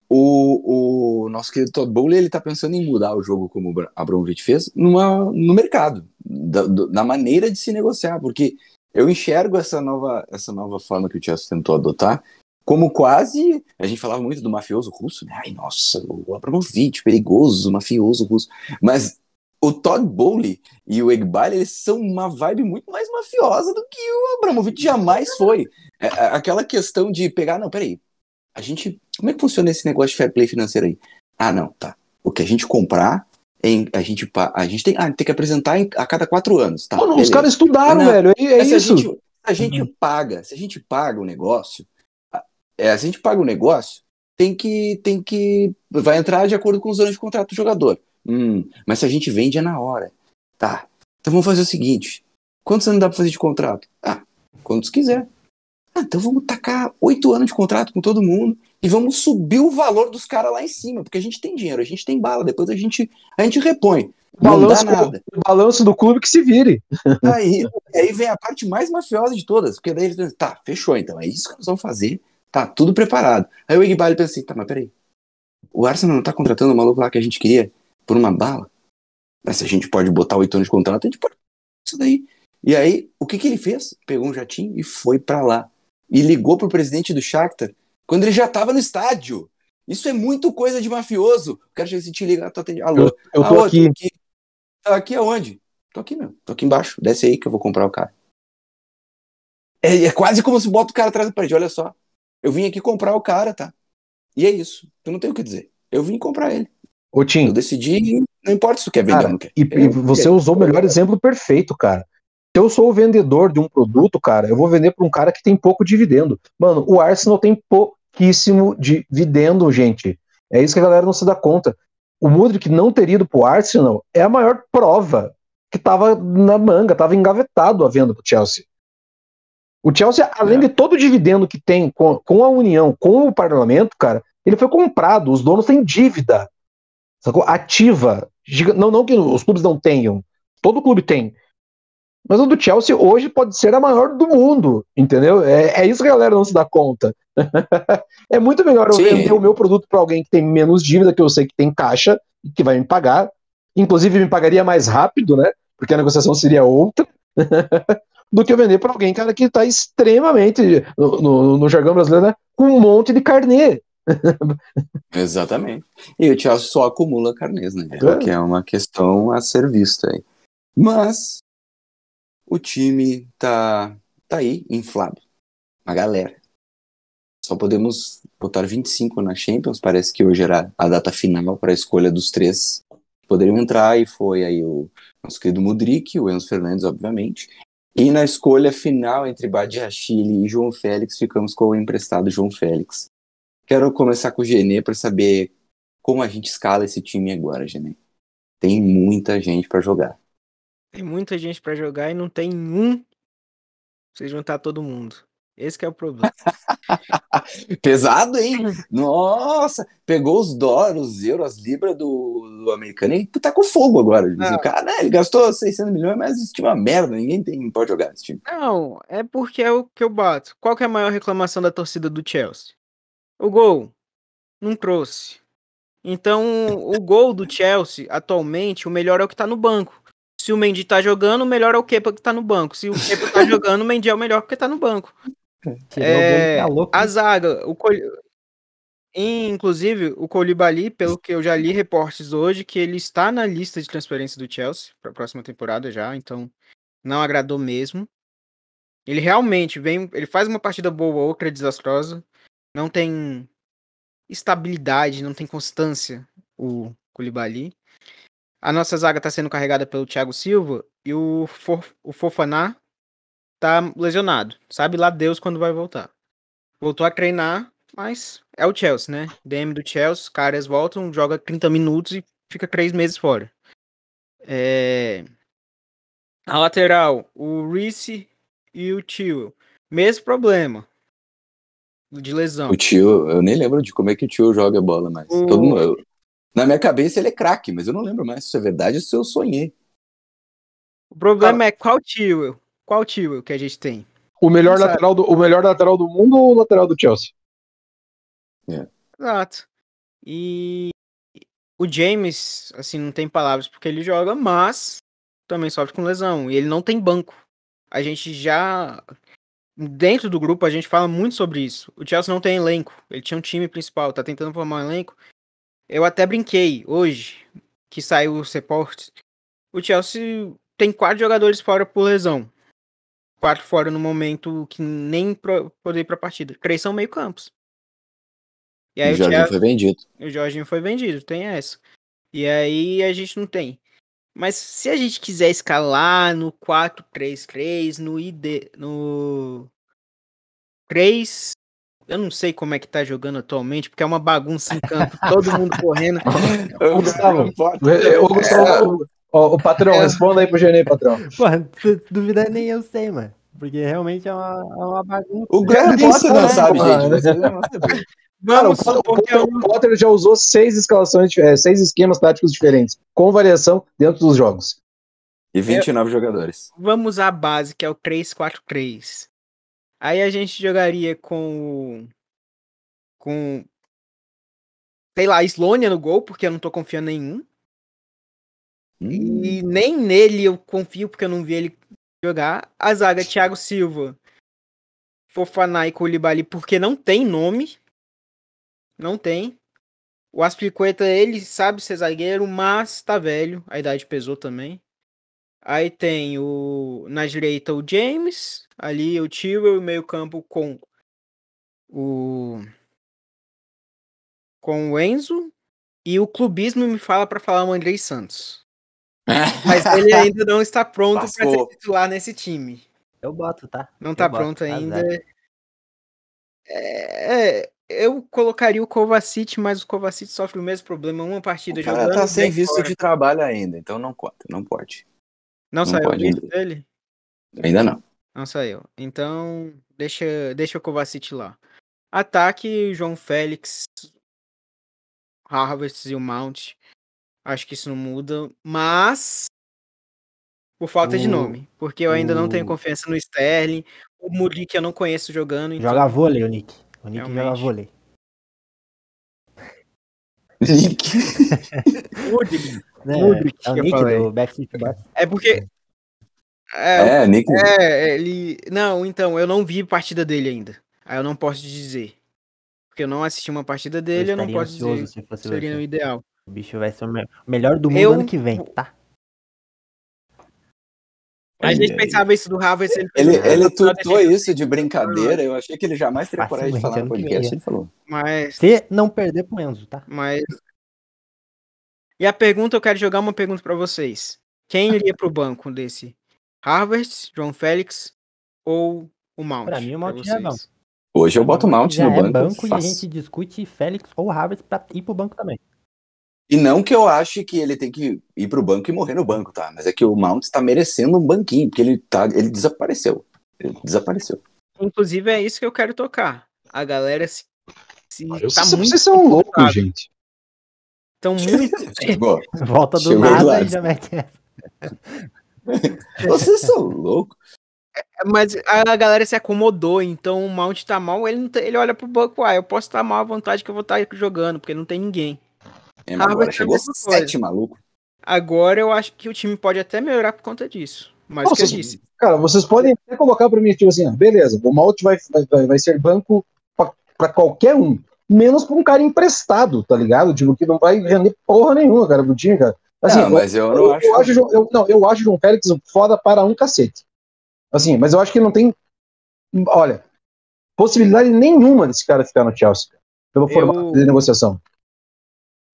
[0.08, 3.88] o, o nosso querido Todd Bowley, ele tá pensando em mudar o jogo como o
[3.94, 8.56] Abramovich fez numa, no mercado, da, maneira de se negociar, porque
[8.92, 12.24] eu enxergo essa nova, essa nova forma que o Chelsea tentou adotar
[12.68, 15.40] como quase, a gente falava muito do mafioso russo, né?
[15.42, 18.46] Ai, nossa, o Abramovich, perigoso, mafioso russo,
[18.82, 19.18] mas
[19.58, 23.98] o Todd Bowley e o Egbali, eles são uma vibe muito mais mafiosa do que
[23.98, 25.64] o Abramovich jamais foi.
[25.98, 27.98] É, é, aquela questão de pegar, não, peraí,
[28.54, 30.98] a gente, como é que funciona esse negócio de fair play financeiro aí?
[31.38, 31.96] Ah, não, tá.
[32.22, 33.26] O que a gente comprar,
[33.64, 36.86] em, a, gente, a gente tem, ah, tem que apresentar em, a cada quatro anos,
[36.86, 36.98] tá?
[36.98, 38.92] Mano, os caras estudaram, não, velho, é, é isso.
[38.92, 39.94] A gente, a gente uhum.
[39.98, 41.86] paga, se a gente paga o negócio,
[42.78, 44.02] é, se a gente paga o negócio,
[44.36, 47.98] tem que, tem que, vai entrar de acordo com os anos de contrato do jogador.
[48.26, 50.12] Hum, mas se a gente vende é na hora.
[50.56, 50.86] Tá.
[51.20, 52.24] Então vamos fazer o seguinte:
[52.64, 53.88] quantos anos dá pra fazer de contrato?
[54.02, 54.22] Ah,
[54.62, 55.26] quantos quiser.
[55.94, 59.70] Ah, então vamos tacar oito anos de contrato com todo mundo e vamos subir o
[59.70, 62.44] valor dos caras lá em cima, porque a gente tem dinheiro, a gente tem bala,
[62.44, 64.12] depois a gente, a gente repõe.
[64.40, 65.22] Não balanço, dá nada.
[65.34, 66.80] O balanço do clube que se vire.
[67.24, 70.96] Aí, aí vem a parte mais mafiosa de todas, porque daí eles pensam, tá, fechou
[70.96, 73.48] então, é isso que nós vamos fazer, tá tudo preparado.
[73.66, 74.90] Aí o Igbali pensa assim, tá, mas peraí,
[75.72, 77.72] o Arsenal não tá contratando o maluco lá que a gente queria?
[78.08, 78.68] por uma bala.
[79.44, 81.36] Mas se a gente pode botar oito anos de contrato, a gente pode
[81.86, 82.26] isso daí.
[82.64, 83.94] E aí, o que, que ele fez?
[84.06, 85.70] Pegou um jatinho e foi para lá.
[86.10, 87.72] E ligou pro presidente do Shakhtar
[88.06, 89.48] quando ele já estava no estádio.
[89.86, 91.52] Isso é muito coisa de mafioso.
[91.52, 92.88] O cara chega assim, te liga, tô atendendo.
[92.88, 93.84] Alô, eu, eu tô aqui.
[93.84, 94.08] Tô aqui.
[94.82, 95.60] Tá aqui aonde?
[95.92, 96.34] Tô aqui, meu.
[96.44, 97.00] Tô aqui embaixo.
[97.00, 98.12] Desce aí que eu vou comprar o cara.
[99.82, 101.54] É, é quase como se bota o cara atrás do parede.
[101.54, 101.94] Olha só.
[102.42, 103.72] Eu vim aqui comprar o cara, tá?
[104.36, 104.88] E é isso.
[105.04, 105.70] Eu não tenho o que dizer.
[105.90, 106.68] Eu vim comprar ele.
[107.10, 107.46] Ô, Tim.
[107.46, 109.52] Eu decidi, não importa se tu quer vender ou não quer.
[109.56, 112.06] E, e você usou o melhor exemplo perfeito, cara.
[112.54, 115.32] Se eu sou o vendedor de um produto, cara, eu vou vender para um cara
[115.32, 116.40] que tem pouco dividendo.
[116.58, 120.18] Mano, o Arsenal tem pouquíssimo dividendo, gente.
[120.50, 121.76] É isso que a galera não se dá conta.
[122.20, 125.34] O Mudrik não ter ido pro Arsenal é a maior prova
[125.70, 128.64] que tava na manga, tava engavetado a venda pro Chelsea.
[129.88, 130.60] O Chelsea, além é.
[130.60, 134.54] de todo o dividendo que tem com, com a União, com o parlamento, cara, ele
[134.54, 136.46] foi comprado, os donos têm dívida
[137.20, 137.42] sacou?
[137.44, 138.28] ativa.
[138.76, 140.22] Não, não que os clubes não tenham,
[140.60, 141.34] todo clube tem.
[142.28, 145.42] Mas o do Chelsea hoje pode ser a maior do mundo, entendeu?
[145.42, 147.14] É, é isso que a galera não se dá conta.
[148.30, 149.04] é muito melhor eu Sim.
[149.04, 151.72] vender o meu produto para alguém que tem menos dívida, que eu sei que tem
[151.72, 153.30] caixa e que vai me pagar.
[153.74, 155.50] Inclusive, me pagaria mais rápido, né?
[155.78, 157.08] Porque a negociação seria outra.
[158.30, 160.62] do que eu vender para alguém, cara, que está extremamente,
[160.96, 163.82] no, no, no jargão brasileiro, né, com um monte de carnê.
[165.12, 165.84] Exatamente.
[166.18, 167.88] E o Chelsea só acumula carnês, né?
[167.92, 168.16] É.
[168.18, 170.22] Que é uma questão a ser vista aí.
[170.76, 171.38] Mas
[172.46, 175.20] o time tá, tá aí, inflado.
[175.84, 176.36] A galera.
[177.44, 179.80] Só podemos botar 25 na Champions.
[179.80, 182.84] Parece que hoje era a data final para a escolha dos três
[183.20, 183.98] que poderiam entrar.
[183.98, 184.90] E foi aí o
[185.22, 187.48] nosso querido Mudrik, o Enzo Fernandes, obviamente.
[188.00, 193.10] E na escolha final entre Badiachile e João Félix, ficamos com o emprestado João Félix.
[193.66, 195.52] Quero começar com o Genê para saber
[196.00, 197.96] como a gente escala esse time agora, Gené.
[198.60, 200.16] Tem muita gente pra jogar.
[200.92, 202.98] Tem muita gente pra jogar e não tem um.
[202.98, 203.06] pra
[204.14, 205.16] Você juntar todo mundo.
[205.56, 206.32] Esse que é o problema.
[207.82, 208.58] Pesado, hein?
[208.90, 214.00] Nossa, pegou os dólares, os euros, as libras do, do americano e tá com fogo
[214.00, 214.34] agora.
[214.40, 214.56] Ah.
[214.56, 217.70] O cara, né, ele gastou 600 milhões, mas esse time é uma merda, ninguém tem,
[217.70, 218.40] pode jogar esse time.
[218.46, 220.56] Não, é porque é o que eu bato.
[220.60, 222.74] Qual que é a maior reclamação da torcida do Chelsea?
[223.38, 223.92] O gol.
[224.60, 225.36] Não trouxe.
[226.02, 230.02] Então, o gol do Chelsea, atualmente, o melhor é o que tá no banco.
[230.40, 232.76] Se o Mendy tá jogando, o melhor é o Kepa que tá no banco.
[232.76, 235.12] Se o Kepa tá jogando, o Mendy é o melhor porque tá no banco.
[235.96, 236.96] É, tá louco.
[236.96, 237.92] a zaga, o Col...
[239.14, 243.80] inclusive o Colibali, pelo que eu já li reportes hoje, que ele está na lista
[243.82, 246.50] de transferência do Chelsea para a próxima temporada já, então
[247.02, 248.08] não agradou mesmo.
[249.06, 252.22] Ele realmente vem, ele faz uma partida boa, outra desastrosa,
[252.74, 253.48] não tem
[254.28, 257.72] estabilidade, não tem constância o Colibali.
[258.60, 262.76] A nossa zaga está sendo carregada pelo Thiago Silva e o, For, o Fofaná
[263.58, 264.56] tá lesionado.
[264.70, 266.10] Sabe lá Deus quando vai voltar.
[266.80, 269.26] Voltou a treinar, mas é o Chelsea, né?
[269.44, 273.50] DM do Chelsea, os caras voltam, joga 30 minutos e fica três meses fora.
[274.40, 275.24] É...
[276.46, 278.28] A lateral, o Reese
[278.72, 279.54] e o Tio.
[279.90, 280.86] Mesmo problema.
[282.10, 282.70] De lesão.
[282.70, 285.28] O tio, eu nem lembro de como é que o tio joga bola mais.
[285.30, 286.06] O- Todo mundo- eu-
[286.54, 288.96] na minha cabeça ele é craque, mas eu não lembro mais se isso é verdade
[288.96, 289.74] ou se eu sonhei.
[291.10, 292.58] O problema é qual Tio?
[292.88, 294.06] Qual Tio que a gente tem?
[294.40, 297.32] O melhor, lateral do, o melhor lateral do mundo ou o lateral do Chelsea?
[299.20, 299.68] Exato.
[300.24, 300.88] E
[301.78, 305.02] o James, assim, não tem palavras porque ele joga, mas
[305.46, 306.50] também sofre com lesão.
[306.50, 307.34] E ele não tem banco.
[307.90, 309.04] A gente já.
[309.76, 311.92] Dentro do grupo, a gente fala muito sobre isso.
[311.94, 312.94] O Chelsea não tem elenco.
[313.10, 315.14] Ele tinha um time principal, tá tentando formar um elenco.
[315.86, 317.46] Eu até brinquei hoje,
[317.90, 319.12] que saiu os reportes.
[319.74, 322.50] O Chelsea tem quatro jogadores fora por lesão.
[323.40, 326.56] Quatro fora no momento que nem pro, poder ir pra partida.
[326.60, 327.52] Três são meio campos.
[328.96, 330.02] E aí o o Jorginho foi vendido.
[330.18, 331.78] o Jorginho foi vendido, tem essa.
[332.32, 333.78] E aí a gente não tem.
[334.34, 339.68] Mas se a gente quiser escalar no 4-3-3, no ID, no
[340.88, 341.52] 3,
[342.06, 345.16] eu não sei como é que tá jogando atualmente, porque é uma bagunça em campo,
[345.28, 346.20] todo mundo correndo.
[346.80, 347.52] Ô, Gustavo,
[348.20, 350.00] Ô, Gustavo, ó, o patrão, É.
[350.00, 351.18] responda aí pro Genê, patrão.
[351.36, 353.32] Porra, se duvidar nem eu sei, mano.
[353.58, 355.46] Porque realmente é uma, é uma bagunça.
[355.50, 357.20] O Graham Isso Potter não sabe, mano.
[357.20, 357.38] gente.
[357.38, 358.06] Não sabe.
[358.46, 362.96] Cara, o Potter, é o Potter já usou seis escalações, é, seis esquemas táticos diferentes,
[363.12, 364.80] com variação dentro dos jogos.
[365.52, 366.70] E 29 jogadores.
[366.78, 369.26] vamos usar a base, que é o 3-4-3.
[370.00, 372.06] Aí a gente jogaria com.
[373.18, 373.64] Com.
[375.16, 377.44] Sei lá, Slônia no gol, porque eu não tô confiando em nenhum.
[379.00, 381.78] Hum, E nem nele eu confio, porque eu não vi ele
[382.24, 382.72] jogar.
[382.78, 384.16] A zaga, Thiago Silva,
[385.28, 387.78] Fofaná e Koulibaly, porque não tem nome.
[388.98, 389.56] Não tem.
[390.32, 393.64] O Aspilicueta, ele sabe ser zagueiro, mas tá velho.
[393.66, 394.80] A idade pesou também.
[395.62, 400.78] Aí tem o na direita o James, ali o Tio o meio campo com
[401.90, 402.60] o
[404.60, 405.52] com o Enzo
[406.06, 408.67] e o clubismo me fala pra falar o Andrei Santos.
[409.66, 412.82] Mas ele ainda não está pronto para ser titular nesse time.
[413.20, 413.88] Eu boto, tá?
[414.00, 414.76] Não Eu tá boto, pronto azar.
[414.76, 415.22] ainda.
[416.66, 421.24] É, eu colocaria o Kovacic, mas o Kovacic sofre o mesmo problema.
[421.24, 422.14] Uma partida O cara jogando.
[422.18, 422.88] tá sem visto fora.
[422.88, 425.06] de trabalho ainda, então não conta, não pode.
[425.72, 426.56] Não, não saiu o visto ainda.
[426.56, 426.86] dele?
[427.62, 428.02] Ainda não.
[428.34, 428.82] Não saiu.
[428.96, 431.58] Então, deixa, deixa o Kovacic lá.
[432.12, 433.84] Ataque, João Félix,
[435.48, 436.74] Harvest e o Mount.
[437.48, 439.46] Acho que isso não muda, mas
[440.78, 443.82] por falta de nome, porque eu ainda não tenho confiança no Sterling.
[444.20, 446.74] O Muric eu não conheço jogando, então Joga vôlei, o Nick.
[447.02, 447.60] O Nick joga Realmente.
[447.62, 447.88] vôlei.
[452.30, 452.80] Mudryk.
[453.06, 453.16] Né?
[453.16, 454.18] Mudryk é o eu Nick falei.
[454.18, 454.96] do Backstreet Boys.
[455.14, 455.66] É porque
[456.74, 457.50] é, É, Nick.
[457.50, 460.76] é, ele não, então eu não vi partida dele ainda.
[461.02, 462.14] Aí eu não posso dizer.
[462.90, 465.06] Porque eu não assisti uma partida dele, eu, não estaria posso dizer.
[465.06, 466.22] se fosse Seria o ideal.
[466.48, 468.94] O bicho vai ser o me- o melhor do mundo Eu- ano que vem, tá?
[471.60, 475.42] A gente pensava isso do Havertz, ele Ele, ele tutou isso de brincadeira.
[475.42, 477.52] Eu achei que ele jamais teria coragem de falar no podcast.
[477.54, 477.88] Ele falou.
[478.08, 480.02] Mas, Se não perder pro Enzo, tá?
[480.06, 480.42] mas.
[482.20, 484.38] E a pergunta, eu quero jogar uma pergunta pra vocês.
[484.68, 486.16] Quem iria pro banco desse?
[486.64, 488.14] Harvest, João Félix
[488.64, 489.66] ou o Mount?
[489.66, 490.70] Pra mim, o Mount já é vocês?
[491.14, 492.32] Hoje eu boto o Mount Já no é banco.
[492.32, 495.58] banco e a gente discute Félix ou Harvard pra ir pro banco também.
[496.50, 499.24] E não que eu ache que ele tem que ir pro banco e morrer no
[499.24, 499.70] banco, tá?
[499.74, 503.24] Mas é que o Mount está merecendo um banquinho, porque ele, tá, ele desapareceu.
[503.60, 504.40] Ele desapareceu.
[504.80, 506.46] Inclusive, é isso que eu quero tocar.
[506.70, 507.44] A galera se.
[508.08, 510.10] se Eu tá sei- muito vocês são loucos, gente.
[511.20, 511.76] Tão muito.
[512.02, 512.40] Chegou.
[512.64, 514.08] Volta do Chegou, nada e já mete.
[516.26, 517.36] Vocês são loucos.
[518.24, 521.92] Mas a galera se acomodou, então o Mount tá mal, ele, não tá- ele olha
[521.94, 524.72] pro banco, ah, eu posso estar mal à vontade que eu vou estar jogando, porque
[524.72, 525.38] não tem ninguém.
[526.08, 526.92] É, Ah, mas agora chegou coisa.
[526.94, 527.78] sete malucos.
[528.22, 531.12] Agora eu acho que o time pode até melhorar por conta disso.
[531.28, 532.00] Mas o que eu disse.
[532.18, 535.16] Cara, vocês podem até colocar pra mim, tipo assim, ah, beleza, o Malt vai,
[535.50, 536.44] vai, vai ser banco
[536.76, 537.98] pra, pra qualquer um,
[538.28, 540.34] menos pra um cara emprestado, tá ligado?
[540.34, 542.74] Tipo, que não vai render porra nenhuma, cara, pro time, cara.
[543.00, 544.06] Assim, não, mas eu não eu, acho.
[544.06, 547.04] eu acho, eu, não, eu acho o João Félix foda para um cacete.
[547.70, 548.74] Assim, mas eu acho que não tem,
[549.68, 550.02] olha,
[550.76, 552.88] possibilidade nenhuma desse cara ficar no Chelsea,
[553.32, 554.60] pelo Eu- formato de negociação.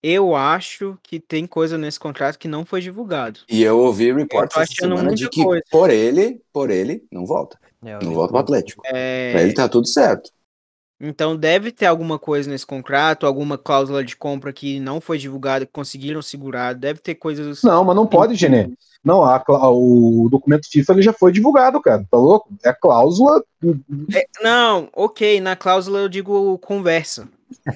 [0.03, 3.39] Eu acho que tem coisa nesse contrato que não foi divulgado.
[3.49, 5.63] E eu ouvi reportes Eu tô essa semana de que coisa.
[5.71, 7.57] por ele, por ele, não volta.
[7.83, 8.83] É, Não volta pro Atlético.
[8.85, 10.31] É, Pra ele tá tudo certo.
[10.99, 15.65] Então deve ter alguma coisa nesse contrato, alguma cláusula de compra que não foi divulgada,
[15.65, 16.73] que conseguiram segurar.
[16.73, 17.61] Deve ter coisas.
[17.63, 18.69] Não, mas não pode, Genê.
[19.03, 22.49] Não, a o documento FIFA ele já foi divulgado, cara, tá louco?
[22.63, 23.43] É a cláusula
[24.13, 27.27] É, não, ok, na cláusula eu digo conversa.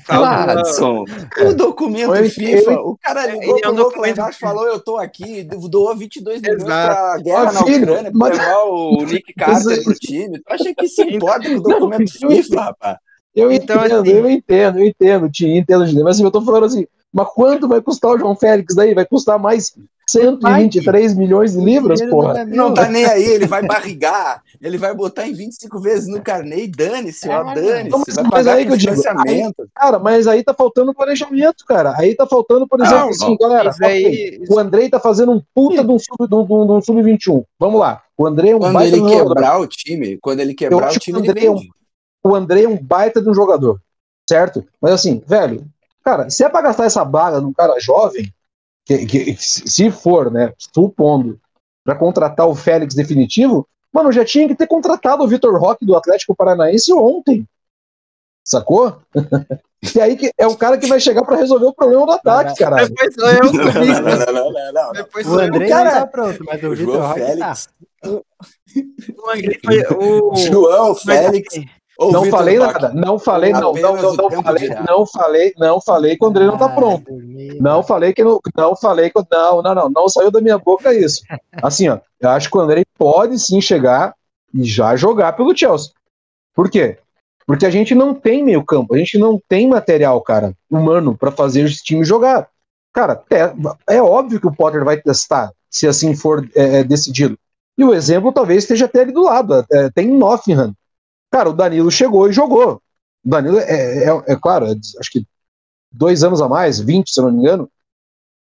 [0.06, 1.06] Cláusula- Cladson,
[1.48, 4.42] o documento Eu- FIFA, eu- o cara ligou Ele é pro um documento embaixo e
[4.42, 6.96] falou, eu tô aqui, doou 22 milhões Exato.
[6.96, 9.34] pra guerra Ó, na Ucrânia, pra mas- levar o Nick
[9.78, 10.40] Carter pro time.
[10.40, 12.98] Tu acha que se importa com o documento Não, FIFA, rapaz?
[13.36, 16.66] Eu Então, entendo, assim- eu entendo, eu entendo, te entendo, mas assim, eu tô falando
[16.66, 18.94] assim, mas quanto vai custar o João Félix daí?
[18.94, 19.72] Vai custar mais
[20.12, 22.34] 123 milhões de libras, porra?
[22.34, 22.46] não é.
[22.46, 26.64] Não tá nem aí, ele vai barrigar, ele vai botar em 25 vezes no carnê
[26.64, 29.68] e dane-se, ó, dane-se, mas- aí que eu digo, financiamento.
[29.76, 31.94] Cara, mas aí tá faltando planejamento, cara.
[31.98, 33.38] Aí tá faltando, por exemplo, Não, assim, não.
[33.38, 36.46] galera, Isso aí- ok, o Andrei tá fazendo um puta de um sub- de um-
[36.46, 37.44] de um- de um sub-21.
[37.60, 38.02] Vamos lá.
[38.18, 39.36] O Andrei é um Quando baita ele de um jogador.
[39.36, 41.52] quebrar o time, quando ele Eu quebrar acho o que time, o ele Andrei é
[41.52, 41.62] um-
[42.24, 43.80] o André é um baita de um jogador,
[44.30, 44.66] certo?
[44.82, 45.64] Mas assim, velho,
[46.04, 48.30] cara, se é pra gastar essa bala num cara jovem,
[48.98, 51.40] que, que- se for, né, supondo,
[51.84, 55.96] pra contratar o Félix definitivo, mano, já tinha que ter contratado o Vitor Roque do
[55.96, 57.46] Atlético Paranaense ontem.
[58.46, 58.98] Sacou?
[59.96, 62.58] e aí que é o cara que vai chegar pra resolver o problema do ataque,
[62.58, 62.90] caralho.
[62.90, 63.54] Depois sou eu.
[63.54, 64.92] Não, não, não, não, não, não, não.
[64.94, 65.48] Depois O sou eu.
[65.48, 67.14] André cara- não tá pronto, mas o O Vitor tá.
[67.14, 67.70] Félix.
[68.06, 71.54] O André foi- o- João Félix.
[72.00, 74.86] Ou Não falei nada, não falei, não, não, não, não tempo falei, dirá.
[74.88, 77.12] não falei, não falei que o André não tá pronto.
[77.60, 80.94] Não falei que não, não falei que não, não, não, não saiu da minha boca
[80.94, 81.22] isso.
[81.62, 84.16] Assim, ó, eu acho que o André pode sim chegar
[84.54, 85.92] e já jogar pelo Chelsea.
[86.56, 87.00] Por quê?
[87.46, 91.66] Porque a gente não tem meio-campo, a gente não tem material, cara, humano pra fazer
[91.66, 92.48] esse time jogar.
[92.94, 97.38] Cara, é, é óbvio que o Potter vai testar, se assim for é, é, decidido.
[97.78, 100.74] E o exemplo talvez esteja até ali do lado, é, tem Nottingham.
[101.32, 102.82] Cara, o Danilo chegou e jogou.
[103.26, 105.26] O Danilo é, é, é claro, é, acho que
[105.92, 107.70] dois anos a mais, 20, se não me engano.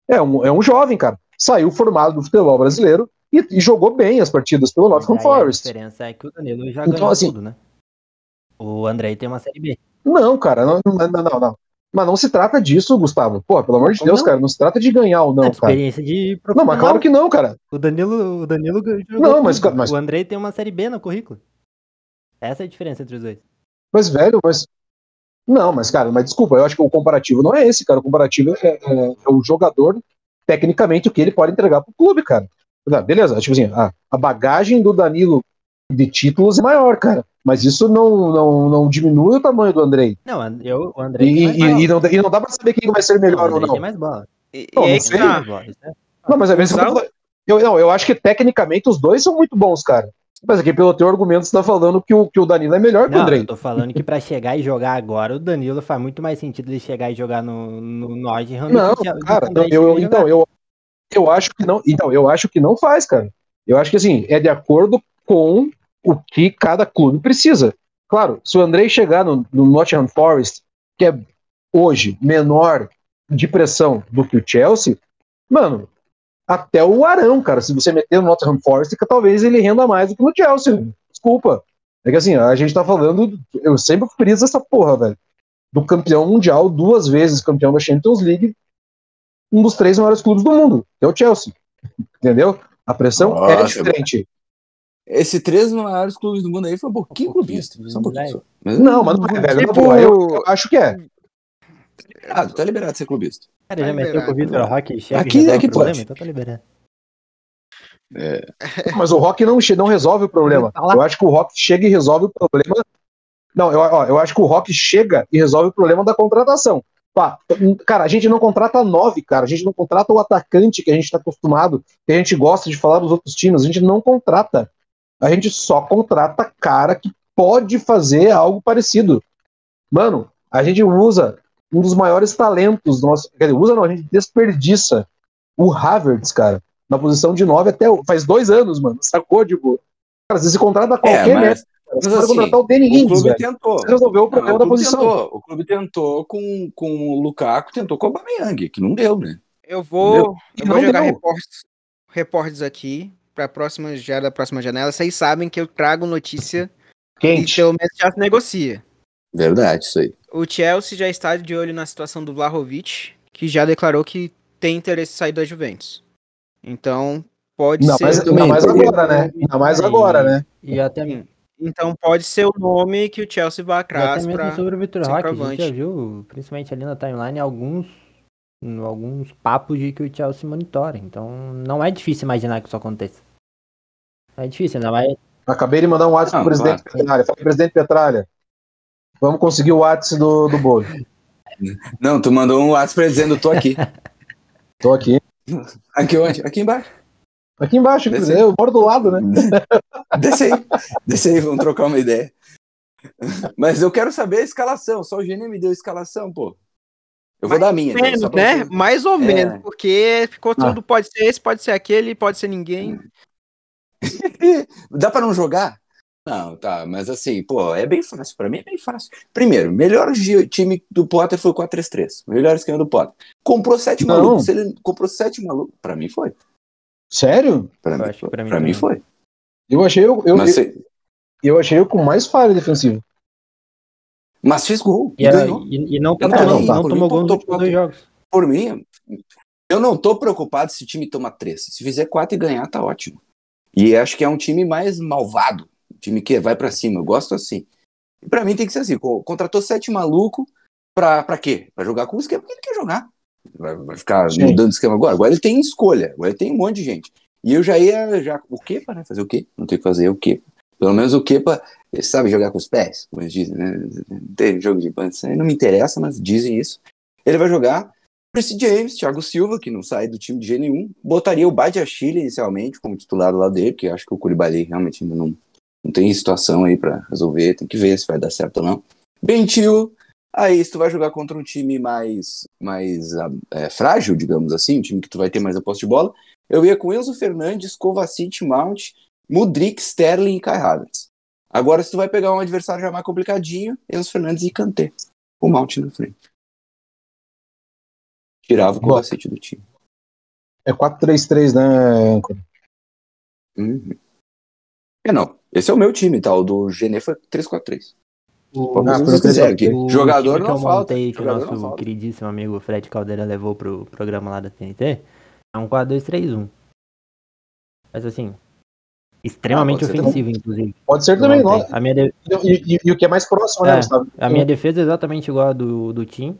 [0.07, 1.19] É um, é um jovem, cara.
[1.37, 5.23] Saiu formado do futebol brasileiro e, e jogou bem as partidas pelo Nottingham aí A
[5.23, 5.63] Forest.
[5.63, 7.55] diferença é que o Danilo já Então, ganhou assim- tudo, né?
[8.57, 9.77] O Andrei tem uma série B.
[10.03, 11.57] Não, cara, não, não, não, não.
[11.91, 13.43] Mas não se trata disso, Gustavo.
[13.47, 14.25] Pô, pelo amor de Deus, não?
[14.25, 15.51] cara, não se trata de ganhar ou É não, cara.
[15.73, 16.65] experiência de Não, profissional.
[16.65, 17.57] mas claro que não, cara.
[17.71, 20.99] O Danilo, o Danilo jogou Não, mas- mas- O Andrei tem uma série B no
[20.99, 21.39] currículo.
[22.39, 23.37] Essa é a diferença entre os dois.
[23.93, 24.67] Mas, velho, mas.
[25.47, 27.99] Não, mas, cara, mas desculpa, eu acho que o comparativo não é esse, cara.
[27.99, 29.97] O comparativo é, é- é o jogador,
[30.45, 32.47] tecnicamente, o que ele pode entregar pro clube, cara.
[32.91, 35.43] Ah, Beleza, tipo assim, a, a bagagem do Danilo
[35.91, 37.23] de títulos é maior, cara.
[37.43, 40.17] Mas isso não, não, não diminui o tamanho do Andrei.
[40.25, 42.91] Não, eu, o Andrei E, mais e- e não, e não dá pra saber quem
[42.91, 43.69] vai ser melhor ou não.
[43.73, 44.27] tem mais bola.
[44.51, 45.17] E, Não, não sei.
[45.17, 45.33] Tem tá.
[45.33, 45.91] mais bola, é-
[46.27, 46.79] Não, mas é mesmo
[47.47, 50.09] eu, não, eu acho que tecnicamente os dois são muito bons, cara.
[50.47, 53.09] Mas aqui, pelo teu argumento, você tá falando que o, que o Danilo é melhor
[53.09, 53.39] que o Não, Andrei.
[53.39, 56.69] eu tô falando que pra chegar e jogar agora, o Danilo faz muito mais sentido
[56.69, 60.03] ele chegar e jogar no, no Nottingham Não, que cara, o Andrei eu, chegar e
[60.03, 60.47] então, eu,
[61.13, 61.81] eu acho que não.
[61.87, 63.29] Então, eu acho que não faz, cara.
[63.65, 65.69] Eu acho que assim, é de acordo com
[66.05, 67.73] o que cada clube precisa.
[68.07, 70.61] Claro, se o Andrei chegar no, no Nottingham Forest,
[70.97, 71.19] que é
[71.73, 72.87] hoje menor
[73.29, 74.97] de pressão do que o Chelsea,
[75.49, 75.89] mano,
[76.47, 80.09] até o Arão, cara, se você meter no Nottingham Forest, que talvez ele renda mais
[80.09, 80.87] do que no Chelsea.
[81.11, 81.63] Desculpa.
[82.03, 85.17] É que assim, a gente tá falando, eu sempre friso essa porra, velho,
[85.73, 88.55] do campeão mundial, duas vezes campeão da Champions League,
[89.51, 91.53] um dos três maiores clubes do mundo, que é o Chelsea.
[92.17, 92.59] Entendeu?
[92.85, 94.27] A pressão é Nossa, diferente.
[95.07, 97.77] Esses três maiores clubes do mundo aí foi um pouquinho clubista.
[97.79, 98.41] Um pouquinho só.
[98.63, 99.59] Mas- Não, mas não é, velho.
[99.67, 100.97] Tipo- eu, eu acho que é.
[102.29, 103.47] Ah, tá liberado de ser clubista.
[103.67, 104.99] Cara, já Tá meteu com o liberado, Vitor né?
[104.99, 106.01] Chega Aqui é problema, pode.
[106.01, 106.61] então tá liberado.
[108.95, 110.71] Mas o Rock não, não resolve o problema.
[110.71, 110.81] Tá.
[110.81, 112.83] Eu acho que o Rock chega e resolve o problema.
[113.55, 116.83] Não, eu, ó, eu acho que o Rock chega e resolve o problema da contratação.
[117.13, 117.39] Pá,
[117.87, 119.45] cara, a gente não contrata nove, cara.
[119.45, 122.69] A gente não contrata o atacante que a gente tá acostumado, que a gente gosta
[122.69, 123.61] de falar dos outros times.
[123.61, 124.69] A gente não contrata.
[125.21, 129.23] A gente só contrata cara que pode fazer algo parecido.
[129.89, 131.39] Mano, a gente usa
[131.73, 133.29] um dos maiores talentos do nosso.
[133.37, 135.07] Quer dizer, usa não, a gente desperdiça
[135.57, 138.99] o Havertz, cara na posição de 9 até o- faz dois anos, mano.
[139.01, 139.79] Sacou, tipo?
[140.29, 141.99] Cara, você se contrata qualquer É, mas, cara.
[142.03, 143.35] mas assim, contratar o Danny o clube velho.
[143.35, 143.79] tentou.
[143.79, 144.99] Você resolveu o Não, problema o da posição.
[144.99, 145.29] tentou.
[145.33, 149.39] O clube tentou com, com o Lukaku, tentou com o Aubameyang, que não deu, né?
[149.67, 151.13] Eu vou, eu vou não jogar deu.
[151.13, 151.65] reportes,
[152.11, 154.91] reportes aqui para próxima já da próxima janela.
[154.91, 156.69] Vocês sabem que eu trago notícia
[157.17, 157.55] e Quente.
[157.55, 158.84] pelo menos já se negocia.
[159.35, 160.13] Verdade, isso aí.
[160.31, 164.77] O Chelsea já está de olho na situação do Vlahovic, que já declarou que tem
[164.77, 166.01] interesse em sair da Juventus.
[166.63, 167.23] Então,
[167.57, 168.05] pode Não, ser.
[168.05, 169.31] mas, ainda mais agora, né?
[169.35, 170.45] Ainda mais agora, né?
[170.63, 171.25] E até,
[171.59, 174.55] Então pode ser o nome que o Chelsea vai até atrás mesmo para.
[174.55, 177.87] sobre o Vitor Roque, a gente já viu, principalmente ali na timeline, alguns,
[178.83, 180.97] alguns papos de que o Chelsea monitora.
[180.97, 183.21] Então não é difícil imaginar que isso aconteça.
[184.35, 185.15] Não é difícil, ainda mais.
[185.45, 187.23] Acabei de mandar um WhatsApp Não, pro presidente Petralha.
[187.23, 188.27] Falei, presidente Petralha,
[189.25, 190.85] vamos conseguir o WhatsApp do, do bolo.
[191.99, 193.75] Não, tu mandou um WhatsApp pra ele dizendo, tô aqui.
[194.77, 195.19] Tô aqui.
[195.95, 196.41] Aqui onde?
[196.41, 196.89] Aqui embaixo.
[197.57, 198.33] Aqui embaixo, Desce.
[198.33, 199.21] eu moro do lado, né?
[200.19, 200.65] Desce aí.
[201.07, 202.31] Desce aí, vamos trocar uma ideia.
[203.57, 205.01] Mas eu quero saber a escalação.
[205.01, 206.57] Só o Gênio me deu a escalação, pô.
[207.41, 207.93] Eu vou dar a minha.
[207.93, 208.57] então, Menos, pra né?
[208.65, 209.17] você- Mais ou É.
[209.17, 210.55] menos, porque ficou Ah.
[210.55, 212.99] tudo, pode ser esse, pode ser aquele, pode ser ninguém.
[214.91, 215.79] Dá pra não jogar?
[216.27, 218.35] Não, tá, mas assim, pô, é bem fácil.
[218.35, 219.11] Pra mim é bem fácil.
[219.31, 220.11] Primeiro, melhor
[220.49, 222.23] time do Potter foi o 4-3-3.
[222.27, 223.13] Melhor esquema do Potter.
[223.43, 224.15] Comprou sete Não.
[224.15, 224.45] malucos.
[224.45, 226.33] Se ele comprou sete malucos, pra mim foi.
[227.11, 227.69] Sério?
[227.81, 228.29] Pra, Eu mim, foi.
[228.29, 229.03] pra mim Pra mim foi.
[229.69, 230.85] Eu achei eu, eu, Mas, eu, se-
[231.43, 232.99] eu achei eu com mais falha defensiva.
[234.43, 235.13] mas fez gol.
[235.19, 235.63] E, E, a- ganhou.
[235.67, 238.07] e- e não, Eu não, não, não tomou gol nos dois jogos.
[238.31, 238.83] Por mim,
[239.69, 241.65] eu não tô preocupado se o time toma três.
[241.65, 243.21] Se fizer quatro e ganhar, tá ótimo.
[243.77, 245.67] E acho que é um time mais malvado.
[246.05, 246.99] Time que vai pra cima.
[246.99, 247.65] Eu gosto assim.
[248.23, 248.97] E pra mim tem que ser assim.
[248.97, 250.47] co- Contratou sete maluco
[250.93, 251.69] pra, pra quê?
[251.73, 253.09] Pra jogar com o esquema que ele quer jogar.
[253.57, 254.43] Vai, vai ficar Sim.
[254.43, 255.13] mudando de esquema agora.
[255.15, 256.11] Agora ele tem escolha.
[256.13, 257.11] Agora ele tem um monte de gente.
[257.43, 258.21] E eu já ia.
[258.23, 259.03] Já, o Kepa, né?
[259.03, 259.47] Fazer o quê?
[259.57, 260.41] Não tem que fazer o quê?
[260.77, 261.59] Pelo menos o Kepa,
[261.91, 263.79] ele sabe jogar com os pés, como eles dizem, né?
[264.35, 264.93] Tem jogo de
[265.23, 266.79] aí não me interessa, mas dizem isso.
[267.25, 267.91] Ele vai jogar
[268.33, 270.89] Percy James, Thiago Silva, que não sai do time de jeito nenhum.
[271.01, 275.03] Botaria o Badiachile inicialmente como titular do lado dele, porque acho que o Koulibaly realmente
[275.03, 275.33] ainda não,
[275.85, 277.53] não tem situação aí pra resolver.
[277.53, 278.83] Tem que ver se vai dar certo ou não.
[279.21, 279.95] Bentil.
[280.33, 284.79] Aí, se tu vai jogar contra um time mais, mais ah, é, frágil, digamos assim,
[284.79, 286.11] um time que tu vai ter mais a posse de bola,
[286.49, 288.93] eu ia com Enzo Fernandes, Kovacic, Mount,
[289.29, 291.07] Mudrik, Sterling e Kai Havertz.
[291.49, 294.91] Agora, se tu vai pegar um adversário já mais complicadinho, Enzo Fernandes e Kanté.
[295.39, 296.17] O Mount na frente.
[298.41, 298.81] Tirava o.
[298.81, 299.63] Kovacic do time.
[300.65, 302.39] É 4-3-3, né, Âncora?
[303.55, 303.91] Uhum.
[305.05, 305.37] É, não.
[305.55, 306.35] Esse é o meu time, tá?
[306.35, 307.95] O do Genê foi 3-4-3.
[308.53, 309.69] O, Ah, quiserem aqui.
[309.69, 310.93] o Jogador time que não eu falta.
[310.93, 314.99] montei, que o não nosso queridíssimo amigo Fred Caldeira levou pro programa lá da TNT,
[315.53, 316.47] é um 4-2-3-1.
[317.93, 318.33] Mas assim,
[319.23, 320.75] extremamente Ah, ofensivo, inclusive.
[320.85, 321.65] Pode ser também, não.
[321.71, 323.75] A minha, de- E, e- e o que é mais próximo, né, É.
[323.77, 324.07] Gustavo?
[324.17, 326.37] a minha defesa é exatamente igual a do, do Tim.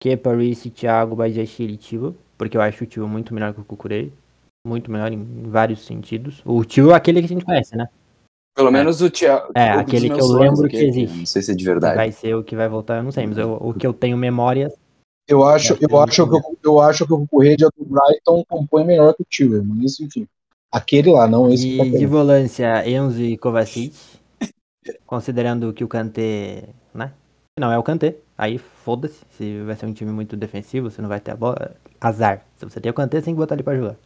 [0.00, 2.16] Kepa, Reece, Thiago, Bajashiri e Tivo.
[2.36, 4.12] Porque eu acho o Tivo muito melhor que o Kukurei.
[4.66, 6.42] Muito melhor em vários sentidos.
[6.44, 7.88] O Tivo é aquele que a gente conhece, né?
[8.54, 9.52] Pelo menos o Thiago.
[9.54, 11.18] É, aquele que eu lembro aqui, que existe.
[11.18, 11.96] Não sei se é de verdade.
[11.96, 13.26] Vai ser o que vai voltar, eu não sei.
[13.26, 14.70] Mas eu- o que eu tenho memória
[15.28, 18.44] Eu acho, que eu é acho, que, o- eu acho que o Correia do Brighton
[18.48, 20.26] compõe melhor que o Tiller, mas enfim.
[20.70, 23.92] Aquele lá, não esse que E de volância, Enzo e Kovacic.
[25.06, 27.12] Considerando que o Kanté, né?
[27.58, 28.16] Não é o Kanté.
[28.36, 29.20] Aí foda-se.
[29.36, 31.76] Se vai ser um time muito defensivo, você não vai ter a bola.
[32.00, 32.42] Azar.
[32.56, 33.96] Se você tem o Kanté, você tem que botar ele pra jogar.